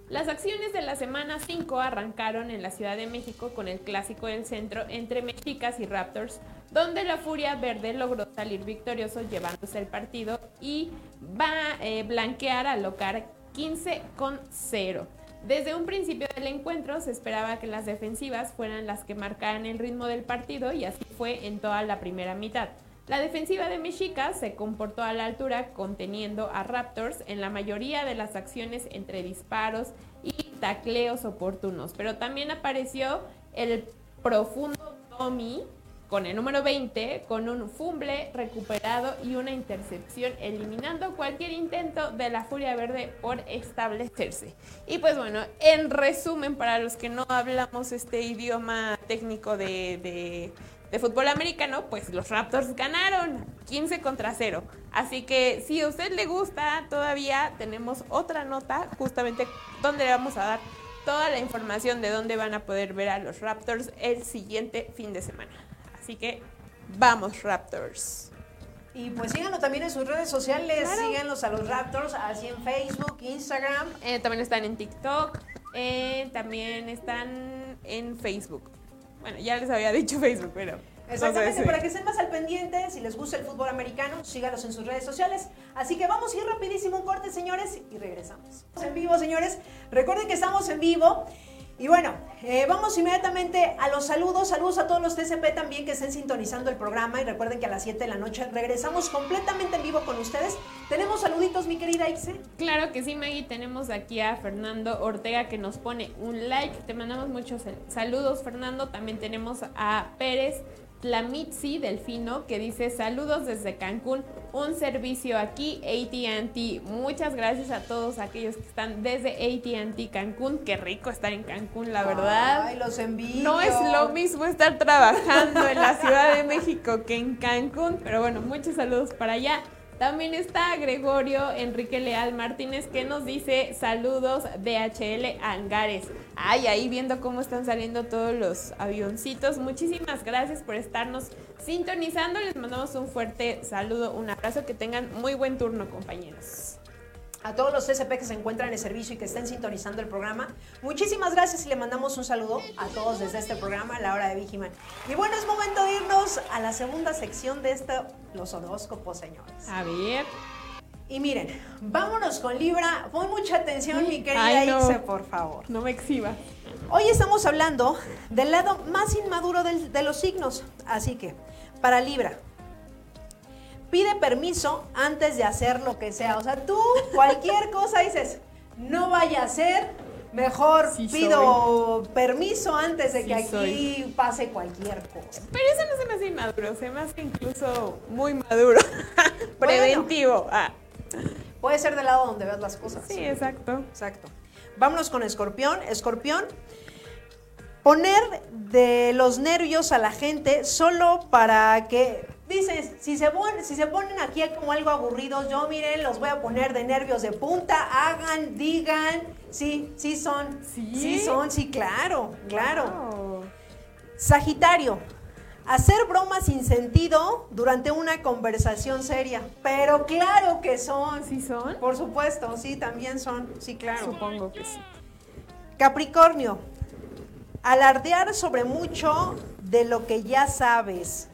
Las 0.09 0.29
acciones 0.29 0.73
de 0.73 0.81
la 0.81 0.97
semana 0.97 1.39
5 1.39 1.81
arrancaron 1.81 2.51
en 2.51 2.63
la 2.63 2.71
Ciudad 2.71 2.97
de 2.97 3.07
México 3.07 3.51
con 3.55 3.69
el 3.69 3.81
clásico 3.81 4.27
del 4.27 4.47
centro 4.47 4.85
entre 4.89 5.21
Mexicas 5.21 5.79
y 5.81 5.85
Raptors, 5.85 6.41
donde 6.71 7.05
la 7.05 7.19
Furia 7.19 7.57
Verde 7.57 7.93
logró 7.93 8.27
salir 8.35 8.65
victorioso 8.65 9.21
llevándose 9.29 9.79
el 9.79 9.87
partido 9.87 10.41
y 10.63 10.91
va 11.39 11.51
a 11.51 11.87
eh, 11.87 12.05
blanquear 12.05 12.67
a 12.67 12.79
Locar 12.79 13.27
15 13.53 14.01
con 14.17 14.41
0. 14.51 15.07
Desde 15.47 15.75
un 15.75 15.85
principio 15.85 16.27
del 16.35 16.47
encuentro 16.47 17.01
se 17.03 17.11
esperaba 17.11 17.59
que 17.59 17.67
las 17.67 17.85
defensivas 17.85 18.53
fueran 18.55 18.87
las 18.87 19.05
que 19.05 19.15
marcaran 19.15 19.67
el 19.67 19.79
ritmo 19.79 20.07
del 20.07 20.23
partido 20.23 20.73
y 20.73 20.87
así 20.87 21.05
fue 21.19 21.47
en 21.47 21.61
toda 21.61 21.83
la 21.83 22.01
primera 22.01 22.35
mitad. 22.35 22.71
La 23.09 23.21
defensiva 23.21 23.71
de 23.71 23.79
Mexica 23.79 24.35
se 24.35 24.55
comportó 24.55 25.03
a 25.03 25.15
la 25.15 25.25
altura 25.25 25.73
conteniendo 25.73 26.51
a 26.53 26.63
Raptors 26.63 27.25
en 27.27 27.41
la 27.41 27.49
mayoría 27.49 28.05
de 28.05 28.15
las 28.15 28.37
acciones 28.37 28.87
entre 28.91 29.23
disparos 29.23 29.89
y 30.23 30.35
tacleos 30.61 31.25
oportunos, 31.25 31.95
pero 31.97 32.17
también 32.17 32.51
apareció 32.51 33.23
el 33.55 33.87
profundo 34.23 34.95
Tommy 35.17 35.63
con 36.11 36.27
el 36.27 36.37
número 36.37 36.63
20, 36.63 37.25
con 37.29 37.49
un 37.49 37.71
fumble 37.71 38.31
recuperado 38.35 39.15
y 39.25 39.37
una 39.37 39.53
intercepción, 39.53 40.33
eliminando 40.41 41.17
cualquier 41.17 41.53
intento 41.53 42.13
de 42.13 42.29
la 42.29 42.45
Furia 42.45 42.77
Verde 42.77 43.13
por 43.23 43.41
establecerse. 43.47 44.55
Y 44.87 44.99
pues 44.99 45.17
bueno, 45.17 45.41
en 45.61 45.91
resumen, 45.91 46.57
para 46.57 46.79
los 46.79 46.97
que 46.97 47.09
no 47.09 47.25
hablamos 47.29 47.93
este 47.93 48.23
idioma 48.23 48.99
técnico 49.07 49.57
de, 49.57 49.99
de 50.03 50.53
fútbol 50.99 51.29
americano, 51.29 51.87
pues 51.91 52.09
los 52.11 52.29
Raptors 52.31 52.75
ganaron 52.75 53.45
15 53.67 54.01
contra 54.01 54.33
0. 54.35 54.63
Así 54.93 55.23
que 55.23 55.63
si 55.67 55.81
a 55.83 55.89
usted 55.89 56.11
le 56.13 56.25
gusta, 56.27 56.87
todavía 56.89 57.53
tenemos 57.59 58.05
otra 58.09 58.45
nota 58.45 58.89
justamente 58.97 59.47
donde 59.83 60.05
le 60.07 60.11
vamos 60.13 60.37
a 60.39 60.45
dar 60.45 60.61
toda 61.05 61.29
la 61.31 61.39
información 61.39 62.01
de 62.01 62.11
dónde 62.11 62.37
van 62.37 62.55
a 62.55 62.61
poder 62.65 62.95
ver 62.95 63.09
a 63.11 63.19
los 63.19 63.41
Raptors 63.41 63.91
el 64.01 64.25
siguiente 64.25 64.91
fin 64.97 65.13
de 65.13 65.21
semana. 65.23 65.53
Así 66.01 66.17
que 66.17 66.43
vamos 66.97 67.43
Raptors. 67.43 68.31
Y 68.95 69.11
pues 69.11 69.33
síganlo 69.33 69.59
también 69.59 69.85
en 69.85 69.91
sus 69.91 70.07
redes 70.09 70.29
sociales, 70.29 70.81
Claro. 70.89 71.07
síganlos 71.09 71.45
a 71.45 71.51
los 71.51 71.69
Raptors, 71.69 72.15
así 72.15 72.49
en 72.49 72.63
Facebook, 72.65 73.19
Instagram. 73.21 73.89
Eh, 74.03 74.19
también 74.21 74.41
están 74.43 74.65
en 74.65 74.77
TikTok, 74.77 75.39
eh, 75.75 76.31
también 76.33 76.89
están 76.89 77.79
en 77.85 78.19
Facebook. 78.19 78.63
Bueno, 79.21 79.39
ya 79.39 79.57
les 79.57 79.71
había 79.71 79.93
dicho 79.93 80.19
Facebook, 80.21 80.53
pero... 80.55 80.79
Exactamente, 81.11 81.63
para 81.63 81.81
que 81.81 81.87
estén 81.87 82.05
más 82.05 82.19
al 82.19 82.29
pendiente, 82.29 82.91
si 82.91 83.01
les 83.01 83.17
gusta 83.17 83.39
el 83.39 83.45
fútbol 83.45 83.71
americano, 83.71 84.23
sígalos 84.25 84.63
en 84.67 84.75
sus 84.75 84.87
redes 84.87 85.05
sociales. 85.05 85.49
Así 85.75 85.97
que 85.97 86.07
vamos 86.07 86.35
a 86.35 86.37
ir 86.37 86.45
rapidísimo 86.45 86.99
un 86.99 87.05
corte, 87.05 87.33
señores, 87.33 87.81
y 87.91 87.97
regresamos. 87.97 88.67
En 88.83 88.93
vivo, 88.93 89.19
señores. 89.19 89.57
Recuerden 89.91 90.29
que 90.29 90.35
estamos 90.35 90.69
en 90.69 90.81
vivo. 90.81 91.25
Y 91.81 91.87
bueno, 91.87 92.13
eh, 92.43 92.67
vamos 92.69 92.99
inmediatamente 92.99 93.77
a 93.79 93.89
los 93.89 94.05
saludos. 94.07 94.49
Saludos 94.49 94.79
a 94.79 94.89
todos 94.89 95.01
los 95.01 95.15
TCP 95.15 95.55
también 95.55 95.85
que 95.85 95.93
estén 95.93 96.11
sintonizando 96.13 96.71
el 96.71 96.77
programa. 96.77 97.21
Y 97.21 97.25
recuerden 97.25 97.61
que 97.61 97.67
a 97.67 97.69
las 97.69 97.85
7 97.85 98.01
de 98.01 98.09
la 98.09 98.17
noche 98.17 98.45
regresamos 98.53 99.09
completamente 99.11 99.77
en 99.77 99.85
vivo 99.85 100.01
con 100.01 100.19
ustedes. 100.19 100.57
Tenemos 100.89 101.21
saluditos, 101.21 101.67
mi 101.69 101.77
querida 101.77 102.09
Ixe. 102.09 102.35
Claro 102.57 102.91
que 102.91 103.05
sí, 103.05 103.15
Maggie. 103.15 103.45
Tenemos 103.45 103.91
aquí 103.91 104.21
a 104.21 104.35
Fernando 104.37 105.01
Ortega 105.03 105.49
que 105.49 105.57
nos 105.57 105.79
pone 105.79 106.11
un 106.21 106.49
like. 106.49 106.75
Te 106.87 106.95
mandamos 106.95 107.29
muchos 107.29 107.63
sal- 107.63 107.77
saludos, 107.89 108.43
Fernando. 108.43 108.89
También 108.89 109.19
tenemos 109.19 109.61
a 109.77 110.09
Pérez 110.19 110.57
Tlamitzi 111.01 111.79
Delfino 111.79 112.47
que 112.47 112.59
dice 112.59 112.91
saludos 112.91 113.47
desde 113.47 113.77
Cancún. 113.77 114.25
Un 114.53 114.75
servicio 114.75 115.39
aquí, 115.39 115.81
ATT. 115.85 116.83
Muchas 116.83 117.35
gracias 117.35 117.71
a 117.71 117.81
todos 117.83 118.19
aquellos 118.19 118.57
que 118.57 118.63
están 118.63 119.03
desde 119.03 119.31
ATT 119.31 120.11
Cancún. 120.13 120.59
Qué 120.59 120.77
rico 120.77 121.11
estar 121.11 121.33
en 121.33 121.43
Cancún, 121.45 121.93
la 121.93 122.05
verdad. 122.05 122.63
Ay, 122.67 122.77
los 122.77 122.99
envío. 122.99 123.43
No 123.43 123.61
es 123.61 123.75
lo 123.93 124.09
mismo 124.09 124.45
estar 124.45 124.79
trabajando 124.79 125.69
en 125.69 125.81
la 125.81 125.95
Ciudad 125.97 126.35
de 126.35 126.45
México 126.45 127.05
que 127.05 127.17
en 127.17 127.37
Cancún, 127.37 128.01
pero 128.03 128.21
bueno, 128.21 128.41
muchos 128.41 128.75
saludos 128.75 129.15
para 129.15 129.35
allá. 129.35 129.63
También 129.99 130.33
está 130.33 130.77
Gregorio 130.77 131.51
Enrique 131.51 131.99
Leal 131.99 132.33
Martínez 132.33 132.87
que 132.87 133.05
nos 133.05 133.25
dice 133.25 133.75
saludos 133.79 134.45
DHL 134.45 135.43
Angares. 135.43 136.05
Ay, 136.37 136.69
ahí 136.69 136.89
viendo 136.89 137.21
cómo 137.21 137.41
están 137.41 137.67
saliendo 137.67 138.05
todos 138.05 138.33
los 138.33 138.75
avioncitos. 138.79 139.59
Muchísimas 139.59 140.23
gracias 140.23 140.63
por 140.63 140.77
estarnos 140.77 141.31
sintonizando. 141.59 142.39
Les 142.39 142.55
mandamos 142.55 142.95
un 142.95 143.09
fuerte 143.09 143.65
saludo, 143.65 144.13
un 144.13 144.31
abrazo. 144.31 144.65
Que 144.65 144.75
tengan 144.75 145.13
muy 145.21 145.35
buen 145.35 145.59
turno, 145.59 145.91
compañeros. 145.91 146.78
A 147.45 147.55
todos 147.55 147.73
los 147.73 147.87
TCP 147.87 148.19
que 148.19 148.25
se 148.25 148.35
encuentran 148.35 148.73
en 148.73 148.79
servicio 148.79 149.15
y 149.15 149.19
que 149.19 149.25
estén 149.27 149.47
sintonizando 149.47 150.03
el 150.03 150.09
programa. 150.09 150.49
Muchísimas 150.83 151.35
gracias 151.35 151.65
y 151.67 151.69
le 151.69 151.77
mandamos 151.77 152.17
un 152.19 152.25
saludo 152.25 152.61
a 152.77 152.87
todos 152.89 153.21
desde 153.21 153.39
este 153.39 153.55
programa, 153.57 154.01
La 154.01 154.15
Hora 154.15 154.29
de 154.29 154.35
Vigiman. 154.35 154.71
Y 155.09 155.15
bueno, 155.15 155.37
es 155.37 155.47
momento 155.47 155.85
de 155.85 155.95
irnos 155.95 156.41
a 156.53 156.61
la 156.61 156.73
segunda 156.73 157.15
sección 157.15 157.63
de 157.63 157.73
este, 157.73 157.93
los 158.35 158.55
horóscopos, 158.55 159.19
señores. 159.19 159.69
A 159.69 159.83
ver. 159.85 160.27
Y 161.11 161.21
miren, 161.21 161.49
vámonos 161.81 162.39
con 162.41 162.59
Libra. 162.59 163.09
Pon 163.13 163.31
mucha 163.31 163.57
atención, 163.57 164.07
mi 164.07 164.23
querida 164.23 164.45
Ay, 164.45 164.67
no. 164.69 164.79
Ixe, 164.81 164.99
por 164.99 165.25
favor. 165.25 165.65
No 165.71 165.81
me 165.81 165.91
exhiba. 165.93 166.33
Hoy 166.91 167.05
estamos 167.09 167.47
hablando 167.47 167.97
del 168.31 168.51
lado 168.51 168.79
más 168.93 169.15
inmaduro 169.17 169.63
del- 169.63 169.91
de 169.93 170.03
los 170.03 170.19
signos. 170.21 170.65
Así 170.87 171.15
que, 171.17 171.35
para 171.81 172.01
Libra, 172.03 172.39
pide 173.91 174.17
permiso 174.17 174.85
antes 174.95 175.37
de 175.37 175.45
hacer 175.45 175.81
lo 175.81 175.99
que 175.99 176.13
sea. 176.13 176.39
O 176.39 176.43
sea, 176.43 176.65
tú 176.67 176.79
cualquier 177.15 177.71
cosa 177.73 178.01
dices, 178.01 178.39
no 178.77 179.11
vaya 179.11 179.43
a 179.43 179.49
ser, 179.49 179.91
mejor 180.33 180.91
Sí 180.95 181.09
pido 181.09 182.03
permiso 182.15 182.75
antes 182.77 183.13
de 183.15 183.25
que 183.25 183.35
aquí 183.35 183.49
soy. 183.49 184.13
pase 184.17 184.49
cualquier 184.51 185.01
cosa. 185.09 185.43
Pero 185.51 185.65
eso 185.75 185.83
no 185.91 186.01
se 186.03 186.07
me 186.07 186.15
hace 186.15 186.27
inmaduro, 186.27 186.75
se 186.75 186.91
me 186.91 187.01
hace 187.01 187.23
incluso 187.23 187.99
muy 188.11 188.35
maduro. 188.35 188.79
Preventivo. 189.59 190.47
Ah, 190.51 190.73
Puede 191.61 191.79
ser 191.79 191.97
del 191.97 192.05
lado 192.05 192.27
donde 192.27 192.45
ves 192.45 192.59
las 192.61 192.77
cosas. 192.77 193.05
sí, 193.09 193.25
exacto. 193.25 193.83
Exacto. 193.91 194.29
Vámonos 194.77 195.11
con 195.11 195.25
Escorpión. 195.25 195.83
Escorpión, 195.83 196.45
poner 197.83 198.23
de 198.53 199.13
los 199.15 199.39
nervios 199.39 199.91
a 199.91 199.99
la 199.99 200.13
gente 200.13 200.63
solo 200.65 201.27
para 201.31 201.89
que, 201.89 202.25
dices, 202.49 202.93
si 203.01 203.19
se, 203.19 203.31
pon- 203.31 203.63
si 203.63 203.77
se 203.77 203.87
ponen 203.87 204.19
aquí 204.21 204.43
como 204.59 204.73
algo 204.73 204.91
aburridos, 204.91 205.49
yo 205.51 205.69
miren, 205.69 206.03
los 206.03 206.19
voy 206.19 206.31
a 206.31 206.41
poner 206.41 206.73
de 206.73 206.85
nervios 206.85 207.23
de 207.23 207.33
punta, 207.33 207.77
hagan, 208.09 208.57
digan, 208.57 209.23
sí, 209.51 209.93
sí 209.97 210.17
son, 210.17 210.59
¿Sí? 210.75 211.21
son, 211.25 211.51
sí, 211.51 211.71
claro, 211.71 212.35
claro. 212.49 212.85
Wow. 212.91 213.45
Sagitario, 214.17 214.99
hacer 215.67 216.07
bromas 216.09 216.47
sin 216.47 216.65
sentido 216.65 217.47
durante 217.51 217.91
una 217.91 218.23
conversación 218.23 219.03
seria, 219.03 219.43
pero 219.63 220.07
claro 220.07 220.61
que 220.61 220.79
son. 220.79 221.23
¿Sí 221.25 221.41
son? 221.41 221.77
Por 221.79 221.97
supuesto, 221.97 222.57
sí, 222.57 222.77
también 222.77 223.21
son, 223.21 223.49
sí, 223.61 223.77
claro. 223.77 224.07
Supongo 224.07 224.51
que 224.53 224.65
sí. 224.65 224.81
Capricornio, 225.79 226.59
alardear 227.63 228.35
sobre 228.35 228.65
mucho 228.65 229.37
de 229.63 229.85
lo 229.85 230.07
que 230.07 230.23
ya 230.25 230.47
sabes. 230.49 231.29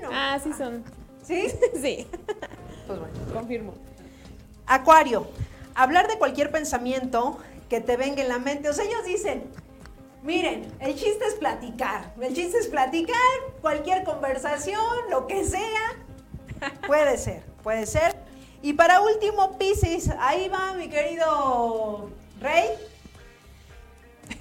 Bueno, 0.00 0.10
Ah, 0.12 0.38
sí 0.42 0.52
son. 0.52 0.84
¿sí? 1.24 1.48
Sí, 1.80 2.06
Pues 2.86 2.98
bueno. 2.98 3.14
confirmo. 3.32 3.74
Acuario, 4.66 5.26
hablar 5.74 6.08
de 6.08 6.18
cualquier 6.18 6.50
pensamiento 6.50 7.38
que 7.68 7.80
te 7.80 7.96
venga 7.96 8.22
en 8.22 8.28
la 8.28 8.38
mente. 8.38 8.68
O 8.68 8.72
sea, 8.72 8.84
ellos 8.84 9.04
dicen, 9.04 9.44
miren, 10.22 10.72
el 10.80 10.94
chiste 10.94 11.24
es 11.26 11.34
platicar. 11.34 12.12
El 12.20 12.34
chiste 12.34 12.58
es 12.58 12.66
platicar, 12.68 13.16
cualquier 13.60 14.04
conversación, 14.04 14.80
lo 15.10 15.26
que 15.26 15.44
sea. 15.44 15.96
Puede 16.86 17.16
ser, 17.18 17.42
puede 17.62 17.86
ser. 17.86 18.14
Y 18.62 18.72
para 18.74 19.00
último, 19.00 19.56
Pisces, 19.58 20.10
ahí 20.18 20.48
va 20.48 20.74
mi 20.74 20.88
querido 20.88 22.10
Rey. 22.40 22.66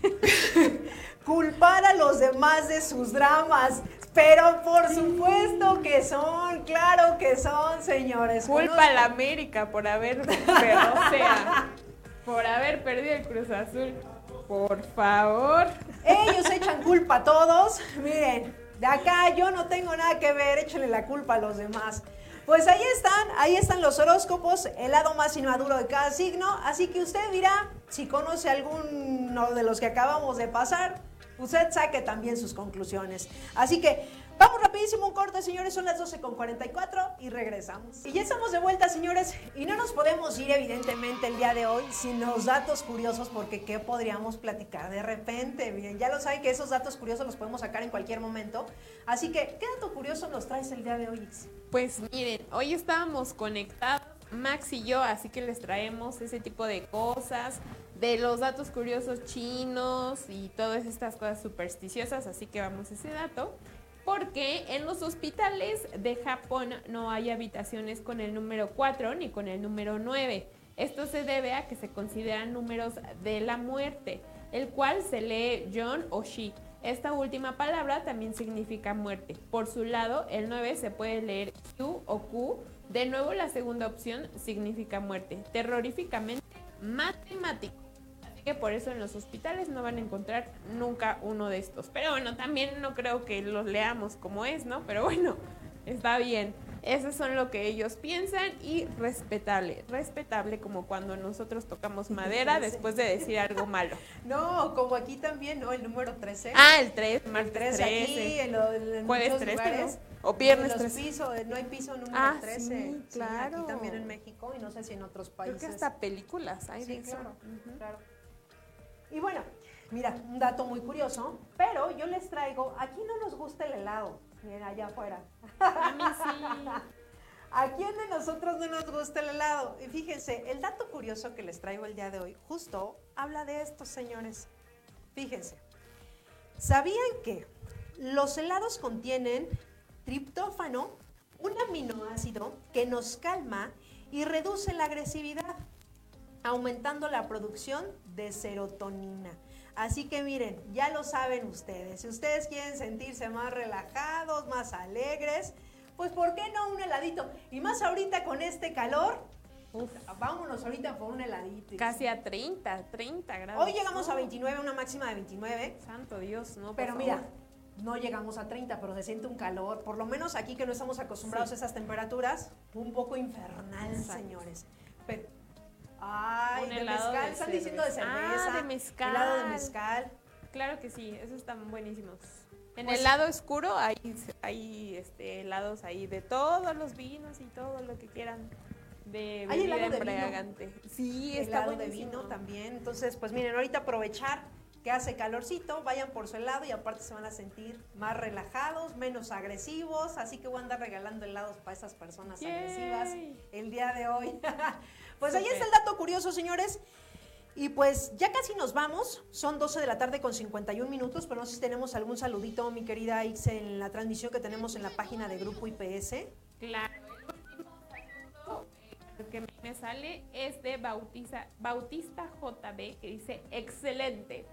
Culpar 1.25 1.85
a 1.85 1.93
los 1.93 2.19
demás 2.19 2.67
de 2.67 2.81
sus 2.81 3.11
dramas. 3.13 3.81
Pero 4.17 4.63
por 4.63 4.89
supuesto 4.89 5.83
que 5.83 6.03
son, 6.03 6.63
claro 6.63 7.19
que 7.19 7.35
son, 7.35 7.83
señores. 7.83 8.47
Culpa 8.47 8.87
a 8.87 8.91
la 8.91 9.05
América 9.05 9.69
por 9.69 9.87
haber, 9.87 10.23
pero, 10.23 10.79
o 10.79 11.09
sea, 11.11 11.67
por 12.25 12.43
haber 12.43 12.83
perdido 12.83 13.13
el 13.13 13.27
Cruz 13.27 13.51
Azul. 13.51 13.93
Por 14.47 14.81
favor. 14.95 15.67
Ellos 16.03 16.49
echan 16.49 16.81
culpa 16.81 17.17
a 17.17 17.23
todos. 17.23 17.79
Miren, 17.97 18.55
de 18.79 18.87
acá 18.87 19.35
yo 19.35 19.51
no 19.51 19.67
tengo 19.67 19.95
nada 19.95 20.17
que 20.17 20.33
ver, 20.33 20.57
échenle 20.57 20.87
la 20.87 21.05
culpa 21.05 21.35
a 21.35 21.37
los 21.37 21.57
demás. 21.57 22.01
Pues 22.47 22.67
ahí 22.67 22.81
están, 22.95 23.27
ahí 23.37 23.55
están 23.55 23.83
los 23.83 23.99
horóscopos, 23.99 24.65
el 24.79 24.93
lado 24.93 25.13
más 25.13 25.37
inmaduro 25.37 25.77
de 25.77 25.85
cada 25.85 26.09
signo. 26.09 26.47
Así 26.63 26.87
que 26.87 27.03
usted 27.03 27.29
dirá, 27.31 27.69
si 27.87 28.07
conoce 28.07 28.49
alguno 28.49 29.51
de 29.51 29.61
los 29.61 29.79
que 29.79 29.85
acabamos 29.85 30.37
de 30.37 30.47
pasar, 30.47 31.05
usted 31.39 31.71
saque 31.71 32.01
también 32.01 32.37
sus 32.37 32.53
conclusiones. 32.53 33.27
Así 33.55 33.81
que 33.81 34.07
vamos 34.37 34.61
rapidísimo 34.61 35.07
un 35.07 35.13
corte, 35.13 35.41
señores, 35.41 35.73
son 35.73 35.85
las 35.85 35.97
12 35.97 36.19
con 36.21 36.35
44 36.35 37.01
y 37.19 37.29
regresamos. 37.29 38.05
Y 38.05 38.11
ya 38.11 38.21
estamos 38.21 38.51
de 38.51 38.59
vuelta, 38.59 38.89
señores, 38.89 39.33
y 39.55 39.65
no 39.65 39.75
nos 39.75 39.91
podemos 39.91 40.37
ir 40.39 40.51
evidentemente 40.51 41.27
el 41.27 41.37
día 41.37 41.53
de 41.53 41.65
hoy 41.65 41.83
sin 41.91 42.19
los 42.19 42.45
datos 42.45 42.83
curiosos, 42.83 43.29
porque 43.29 43.63
¿qué 43.63 43.79
podríamos 43.79 44.37
platicar 44.37 44.89
de 44.89 45.03
repente? 45.03 45.71
Bien, 45.71 45.97
ya 45.97 46.09
lo 46.09 46.19
saben 46.19 46.41
que 46.41 46.49
esos 46.49 46.69
datos 46.69 46.97
curiosos 46.97 47.25
los 47.25 47.35
podemos 47.35 47.61
sacar 47.61 47.83
en 47.83 47.89
cualquier 47.89 48.19
momento. 48.19 48.65
Así 49.05 49.31
que, 49.31 49.57
¿qué 49.59 49.65
dato 49.75 49.93
curioso 49.93 50.27
nos 50.27 50.47
traes 50.47 50.71
el 50.71 50.83
día 50.83 50.97
de 50.97 51.09
hoy? 51.09 51.27
Pues 51.71 51.99
miren, 52.11 52.45
hoy 52.51 52.73
estábamos 52.73 53.33
conectados, 53.33 54.07
Max 54.31 54.73
y 54.73 54.83
yo, 54.83 55.01
así 55.01 55.29
que 55.29 55.41
les 55.41 55.59
traemos 55.59 56.21
ese 56.21 56.39
tipo 56.39 56.65
de 56.65 56.85
cosas, 56.85 57.59
de 57.99 58.19
los 58.19 58.39
datos 58.39 58.69
curiosos 58.69 59.23
chinos 59.25 60.25
y 60.29 60.49
todas 60.49 60.85
estas 60.85 61.15
cosas 61.15 61.41
supersticiosas, 61.41 62.27
así 62.27 62.45
que 62.45 62.61
vamos 62.61 62.91
a 62.91 62.93
ese 62.93 63.09
dato. 63.09 63.55
Porque 64.05 64.63
en 64.75 64.85
los 64.85 65.01
hospitales 65.01 65.87
de 65.97 66.15
Japón 66.15 66.75
no 66.87 67.11
hay 67.11 67.29
habitaciones 67.29 67.99
con 67.99 68.21
el 68.21 68.33
número 68.33 68.69
4 68.69 69.15
ni 69.15 69.29
con 69.29 69.47
el 69.47 69.61
número 69.61 69.99
9. 69.99 70.47
Esto 70.77 71.07
se 71.07 71.23
debe 71.23 71.53
a 71.53 71.67
que 71.67 71.75
se 71.75 71.89
consideran 71.89 72.53
números 72.53 72.93
de 73.23 73.41
la 73.41 73.57
muerte, 73.57 74.21
el 74.51 74.69
cual 74.69 75.01
se 75.01 75.21
lee 75.21 75.69
John 75.73 76.05
o 76.09 76.23
Shi. 76.23 76.53
Esta 76.83 77.11
última 77.11 77.57
palabra 77.57 78.05
también 78.05 78.33
significa 78.33 78.93
muerte. 78.93 79.35
Por 79.49 79.67
su 79.67 79.83
lado, 79.83 80.25
el 80.29 80.47
9 80.47 80.77
se 80.77 80.91
puede 80.91 81.21
leer 81.21 81.51
Q 81.75 82.03
o 82.05 82.19
Q. 82.19 82.59
De 82.89 83.07
nuevo, 83.07 83.33
la 83.33 83.49
segunda 83.49 83.87
opción 83.87 84.29
significa 84.37 84.99
muerte. 85.01 85.43
Terroríficamente 85.51 86.43
matemático. 86.81 87.86
Que 88.47 88.55
por 88.55 88.71
eso 88.71 88.91
en 88.91 88.99
los 88.99 89.13
hospitales 89.13 89.67
no 89.67 89.83
van 89.83 89.97
a 89.97 89.99
encontrar 89.99 90.47
nunca 90.79 91.17
uno 91.21 91.49
de 91.49 91.57
estos. 91.57 91.89
Pero 91.91 92.11
bueno, 92.11 92.37
también 92.37 92.81
no 92.81 92.95
creo 92.95 93.25
que 93.25 93.41
los 93.41 93.65
leamos 93.65 94.15
como 94.15 94.45
es, 94.45 94.65
¿no? 94.65 94.83
Pero 94.87 95.03
bueno, 95.03 95.35
está 95.85 96.17
bien. 96.17 96.55
Eso 96.81 97.11
son 97.11 97.35
lo 97.35 97.51
que 97.51 97.63
ellos 97.67 97.97
piensan 97.97 98.53
y 98.61 98.85
respetable. 98.99 99.83
Respetable 99.89 100.61
como 100.61 100.85
cuando 100.87 101.17
nosotros 101.17 101.65
tocamos 101.65 102.09
madera 102.09 102.59
después 102.61 102.95
de 102.95 103.03
decir 103.03 103.37
algo 103.37 103.65
malo. 103.65 103.97
No, 104.23 104.73
como 104.75 104.95
aquí 104.95 105.17
también, 105.17 105.59
¿no? 105.59 105.73
El 105.73 105.83
número 105.83 106.13
13. 106.15 106.53
Ah, 106.55 106.79
el 106.79 106.93
3, 106.93 107.23
el 107.25 107.31
martes 107.33 107.51
13 107.51 107.83
aquí, 107.83 108.39
en, 108.39 108.51
lo, 108.53 108.71
en 108.73 109.05
Jueves 109.07 109.27
muchos 109.33 109.41
13, 109.41 109.51
lugares. 109.57 109.99
¿no? 110.23 110.29
O 110.29 110.33
viernes 110.35 110.69
Los 110.69 110.77
13. 110.77 111.01
piso, 111.01 111.33
no 111.47 111.55
hay 111.57 111.63
piso 111.65 111.97
número 111.97 112.15
Ah, 112.17 112.37
13. 112.39 112.59
sí, 112.61 113.03
claro. 113.11 113.57
aquí 113.57 113.67
también 113.67 113.93
en 113.95 114.07
México 114.07 114.53
y 114.57 114.59
no 114.61 114.71
sé 114.71 114.85
si 114.85 114.93
en 114.93 115.03
otros 115.03 115.27
Creo 115.27 115.35
países. 115.37 115.59
que 115.59 115.65
hasta 115.67 115.95
películas 115.99 116.69
hay 116.69 116.83
Sí, 116.85 116.93
de 116.93 116.99
eso. 116.99 117.11
claro, 117.11 117.35
Ujú. 117.43 117.77
claro. 117.77 117.97
Y 119.11 119.19
bueno, 119.19 119.41
mira, 119.91 120.15
un 120.27 120.39
dato 120.39 120.65
muy 120.65 120.81
curioso, 120.81 121.39
pero 121.57 121.91
yo 121.91 122.05
les 122.05 122.29
traigo, 122.29 122.75
aquí 122.77 123.01
no 123.07 123.17
nos 123.19 123.35
gusta 123.35 123.65
el 123.65 123.73
helado, 123.73 124.19
miren 124.43 124.63
allá 124.63 124.87
afuera. 124.87 125.23
A 125.59 125.91
mí 125.91 126.03
sí. 126.03 126.65
¿A 127.51 127.71
quién 127.75 127.97
de 127.97 128.07
nosotros 128.09 128.57
no 128.59 128.67
nos 128.67 128.91
gusta 128.91 129.21
el 129.21 129.29
helado? 129.29 129.77
Y 129.79 129.87
fíjense, 129.87 130.51
el 130.51 130.61
dato 130.61 130.89
curioso 130.91 131.33
que 131.33 131.43
les 131.43 131.61
traigo 131.61 131.85
el 131.85 131.95
día 131.95 132.11
de 132.11 132.19
hoy 132.19 132.37
justo 132.47 132.99
habla 133.15 133.45
de 133.45 133.61
estos 133.61 133.87
señores. 133.87 134.47
Fíjense, 135.15 135.57
¿sabían 136.57 137.21
que 137.23 137.47
los 137.97 138.37
helados 138.37 138.77
contienen 138.77 139.47
triptófano, 140.03 140.91
un 141.39 141.53
aminoácido 141.67 142.53
que 142.73 142.85
nos 142.85 143.17
calma 143.17 143.71
y 144.11 144.25
reduce 144.25 144.73
la 144.73 144.85
agresividad, 144.85 145.55
aumentando 146.47 147.09
la 147.09 147.27
producción 147.27 147.85
de 148.15 148.31
serotonina? 148.31 149.29
Así 149.75 150.07
que 150.09 150.23
miren, 150.23 150.59
ya 150.73 150.89
lo 150.89 151.03
saben 151.03 151.47
ustedes, 151.47 152.01
si 152.01 152.07
ustedes 152.07 152.47
quieren 152.47 152.77
sentirse 152.77 153.29
más 153.29 153.53
relajados, 153.53 154.47
más 154.47 154.73
alegres, 154.73 155.53
pues 155.95 156.11
¿por 156.11 156.33
qué 156.33 156.41
no 156.51 156.69
un 156.73 156.81
heladito? 156.81 157.29
Y 157.51 157.59
más 157.61 157.81
ahorita 157.83 158.23
con 158.23 158.41
este 158.41 158.73
calor, 158.73 159.19
Uf, 159.73 159.91
vámonos 160.17 160.63
ahorita 160.63 160.97
por 160.97 161.11
un 161.11 161.21
heladito. 161.21 161.75
casi 161.77 162.07
a 162.07 162.23
30, 162.23 162.85
30 162.89 163.37
grados. 163.37 163.63
Hoy 163.65 163.73
llegamos 163.73 164.09
a 164.09 164.15
29, 164.15 164.59
una 164.61 164.73
máxima 164.73 165.09
de 165.09 165.15
29, 165.15 165.77
Santo 165.85 166.17
Dios, 166.19 166.57
no, 166.57 166.67
por 166.67 166.75
pero 166.77 166.93
favor. 166.93 167.03
mira, 167.03 167.23
no 167.83 167.97
llegamos 167.97 168.39
a 168.39 168.47
30, 168.47 168.79
pero 168.81 168.95
se 168.95 169.03
siente 169.03 169.27
un 169.27 169.35
calor, 169.35 169.83
por 169.83 169.97
lo 169.97 170.05
menos 170.07 170.33
aquí 170.35 170.55
que 170.55 170.65
no 170.65 170.71
estamos 170.71 170.97
acostumbrados 170.97 171.49
Sí. 171.49 171.53
a 171.53 171.57
esas 171.57 171.75
temperaturas, 171.75 172.49
un 172.73 172.93
poco 172.93 173.15
infernal, 173.17 173.91
Exacto. 173.91 174.13
señores. 174.13 174.65
Pero, 175.05 175.27
ay, 175.99 176.63
Un 176.63 176.69
de 176.69 176.83
mezcal, 176.83 177.25
de 177.25 177.31
están 177.31 177.51
diciendo 177.51 177.83
de 177.83 177.91
cerveza. 177.91 178.53
Ah, 178.53 178.55
de 178.55 178.63
mezcal. 178.63 179.09
Helado 179.15 179.37
de 179.37 179.45
mezcal. 179.45 180.11
Claro 180.51 180.79
que 180.79 180.89
sí, 180.89 181.11
esos 181.21 181.37
están 181.37 181.69
buenísimos. 181.69 182.19
En 182.75 182.85
Pues- 182.85 182.99
el 182.99 183.03
lado 183.03 183.27
oscuro 183.27 183.75
hay, 183.77 183.95
hay 184.41 184.95
este, 184.97 185.41
helados 185.41 185.83
ahí 185.83 186.07
de 186.07 186.21
todos 186.21 186.75
los 186.75 186.95
vinos 186.95 187.39
y 187.39 187.45
todo 187.45 187.81
lo 187.81 187.97
que 187.97 188.07
quieran 188.07 188.49
de 189.05 189.47
Hay 189.49 189.61
helado 189.63 189.81
de 189.81 189.87
vino. 189.87 189.95
embriagante. 190.11 190.73
Sí, 190.93 191.37
está 191.37 191.57
helado 191.57 191.71
de 191.71 191.77
buenísimo. 191.77 192.11
vino 192.11 192.23
también. 192.27 192.75
Entonces, 192.77 193.15
pues 193.17 193.31
miren, 193.31 193.55
ahorita 193.55 193.79
aprovechar 193.79 194.43
que 194.83 194.91
hace 194.91 195.15
calorcito, 195.15 195.81
vayan 195.83 196.11
por 196.11 196.27
su 196.27 196.37
helado 196.37 196.63
y 196.65 196.71
aparte 196.71 197.03
se 197.03 197.13
van 197.13 197.25
a 197.25 197.31
sentir 197.31 197.83
más 197.95 198.15
relajados, 198.15 198.95
menos 198.95 199.31
agresivos. 199.31 200.17
Así 200.17 200.37
que 200.37 200.47
voy 200.47 200.59
a 200.59 200.63
andar 200.63 200.79
regalando 200.79 201.25
helados 201.25 201.57
para 201.57 201.75
esas 201.75 201.93
personas 201.95 202.39
Yay. 202.41 202.51
agresivas 202.51 203.09
el 203.51 203.71
día 203.71 203.91
de 203.93 204.07
hoy. 204.07 204.39
pues 205.19 205.35
ahí 205.35 205.45
está 205.45 205.65
el 205.65 205.71
dato 205.71 205.97
curioso, 205.97 206.31
señores. 206.31 206.79
Y 207.55 207.69
pues 207.69 208.15
ya 208.17 208.31
casi 208.31 208.53
nos 208.53 208.73
vamos, 208.73 209.23
son 209.31 209.57
12 209.57 209.79
de 209.79 209.87
la 209.87 209.97
tarde 209.97 210.21
con 210.21 210.31
51 210.31 210.87
minutos, 210.91 211.25
pero 211.25 211.41
no 211.41 211.47
sé 211.47 211.55
si 211.55 211.59
tenemos 211.59 211.95
algún 211.95 212.15
saludito, 212.15 212.69
mi 212.69 212.85
querida 212.85 213.25
Ixe, 213.25 213.57
en 213.57 213.79
la 213.79 213.89
transmisión 213.89 214.31
que 214.31 214.39
tenemos 214.39 214.75
en 214.75 214.83
la 214.83 214.91
página 214.91 215.27
de 215.27 215.37
Grupo 215.37 215.65
IPS. 215.65 216.27
Claro, 216.59 216.93
el 216.93 217.57
último 217.57 217.71
saludo 217.89 218.67
que 219.31 219.43
me 219.63 219.73
sale 219.73 220.23
es 220.33 220.61
de 220.61 220.77
Bautiza, 220.77 221.47
Bautista 221.59 222.29
JB 222.39 222.99
que 222.99 223.07
dice 223.07 223.41
excelente. 223.49 224.45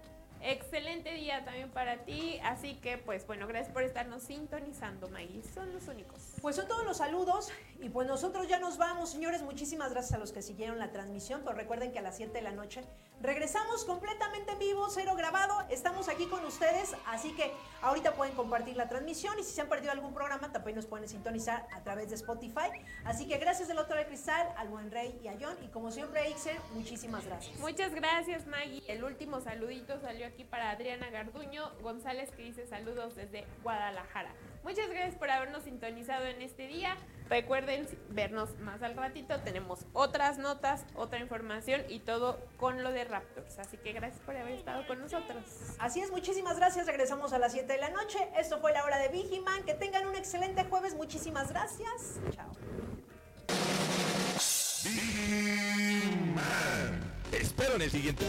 Excelente 0.47 1.11
día 1.11 1.43
también 1.43 1.71
para 1.71 2.05
ti, 2.05 2.39
así 2.43 2.75
que 2.75 2.99
pues 2.99 3.25
bueno, 3.25 3.47
gracias 3.47 3.73
por 3.73 3.81
estarnos 3.81 4.21
sintonizando, 4.21 5.09
Maggie, 5.09 5.41
son 5.41 5.73
los 5.73 5.87
únicos. 5.87 6.21
Pues 6.39 6.55
son 6.55 6.67
todos 6.67 6.85
los 6.85 6.97
saludos 6.97 7.51
y 7.81 7.89
pues 7.89 8.07
nosotros 8.07 8.47
ya 8.47 8.59
nos 8.59 8.77
vamos, 8.77 9.09
señores. 9.09 9.41
Muchísimas 9.41 9.91
gracias 9.91 10.13
a 10.13 10.19
los 10.19 10.31
que 10.31 10.43
siguieron 10.43 10.77
la 10.77 10.91
transmisión, 10.91 11.41
pero 11.43 11.57
recuerden 11.57 11.91
que 11.91 11.97
a 11.97 12.03
las 12.03 12.17
7 12.17 12.31
de 12.31 12.43
la 12.43 12.51
noche 12.51 12.83
regresamos 13.21 13.85
completamente 13.85 14.51
en 14.51 14.59
vivo, 14.59 14.87
cero 14.91 15.15
grabado. 15.17 15.65
Estamos 15.71 16.09
aquí 16.09 16.27
con 16.27 16.45
ustedes, 16.45 16.95
así 17.07 17.33
que 17.33 17.51
ahorita 17.81 18.13
pueden 18.13 18.35
compartir 18.35 18.77
la 18.77 18.87
transmisión 18.87 19.39
y 19.39 19.43
si 19.43 19.51
se 19.51 19.61
han 19.61 19.67
perdido 19.67 19.93
algún 19.93 20.13
programa 20.13 20.51
también 20.51 20.75
nos 20.75 20.85
pueden 20.85 21.09
sintonizar 21.09 21.67
a 21.73 21.81
través 21.81 22.09
de 22.09 22.15
Spotify. 22.15 22.69
Así 23.03 23.27
que 23.27 23.39
gracias 23.39 23.67
del 23.67 23.79
otro 23.79 23.95
de 23.95 24.05
Cristal, 24.05 24.47
al 24.57 24.67
buen 24.67 24.91
Rey 24.91 25.19
y 25.23 25.27
a 25.27 25.37
John 25.41 25.57
y 25.63 25.69
como 25.69 25.91
siempre, 25.91 26.29
Ixer, 26.29 26.59
muchísimas 26.75 27.25
gracias. 27.25 27.57
Muchas 27.59 27.95
gracias, 27.95 28.45
Maggie. 28.45 28.83
El 28.87 29.03
último 29.03 29.41
saludito 29.41 29.99
salió 30.01 30.27
aquí 30.35 30.43
para 30.43 30.71
Adriana 30.71 31.09
Garduño 31.09 31.71
González, 31.81 32.29
que 32.31 32.43
dice 32.43 32.67
saludos 32.67 33.15
desde 33.15 33.45
Guadalajara. 33.63 34.33
Muchas 34.65 34.89
gracias 34.89 35.15
por 35.15 35.29
habernos 35.29 35.63
sintonizado 35.63 36.25
en 36.25 36.41
este 36.41 36.67
día. 36.67 36.97
Recuerden 37.29 37.87
vernos 38.09 38.59
más 38.59 38.83
al 38.83 38.97
ratito. 38.97 39.39
Tenemos 39.41 39.85
otras 39.93 40.37
notas, 40.37 40.85
otra 40.93 41.19
información 41.19 41.83
y 41.87 41.99
todo 41.99 42.45
con 42.57 42.83
lo 42.83 42.91
de 42.91 43.05
Raptors. 43.05 43.57
Así 43.59 43.77
que 43.77 43.93
gracias 43.93 44.21
por 44.25 44.35
haber 44.35 44.55
estado 44.55 44.85
con 44.87 44.99
nosotros. 44.99 45.43
Así 45.79 46.01
es, 46.01 46.11
muchísimas 46.11 46.57
gracias. 46.57 46.85
Regresamos 46.85 47.31
a 47.31 47.39
las 47.39 47.53
7 47.53 47.71
de 47.71 47.79
la 47.79 47.89
noche. 47.91 48.19
Esto 48.37 48.59
fue 48.59 48.73
la 48.73 48.83
hora 48.83 48.97
de 48.97 49.07
Vigiman. 49.07 49.63
Que 49.63 49.73
tengan 49.73 50.05
un 50.05 50.15
excelente 50.15 50.65
jueves. 50.65 50.95
Muchísimas 50.95 51.49
gracias. 51.49 52.19
Chao. 52.31 52.51
Espero 57.31 57.75
en 57.75 57.81
el 57.81 57.91
siguiente 57.91 58.23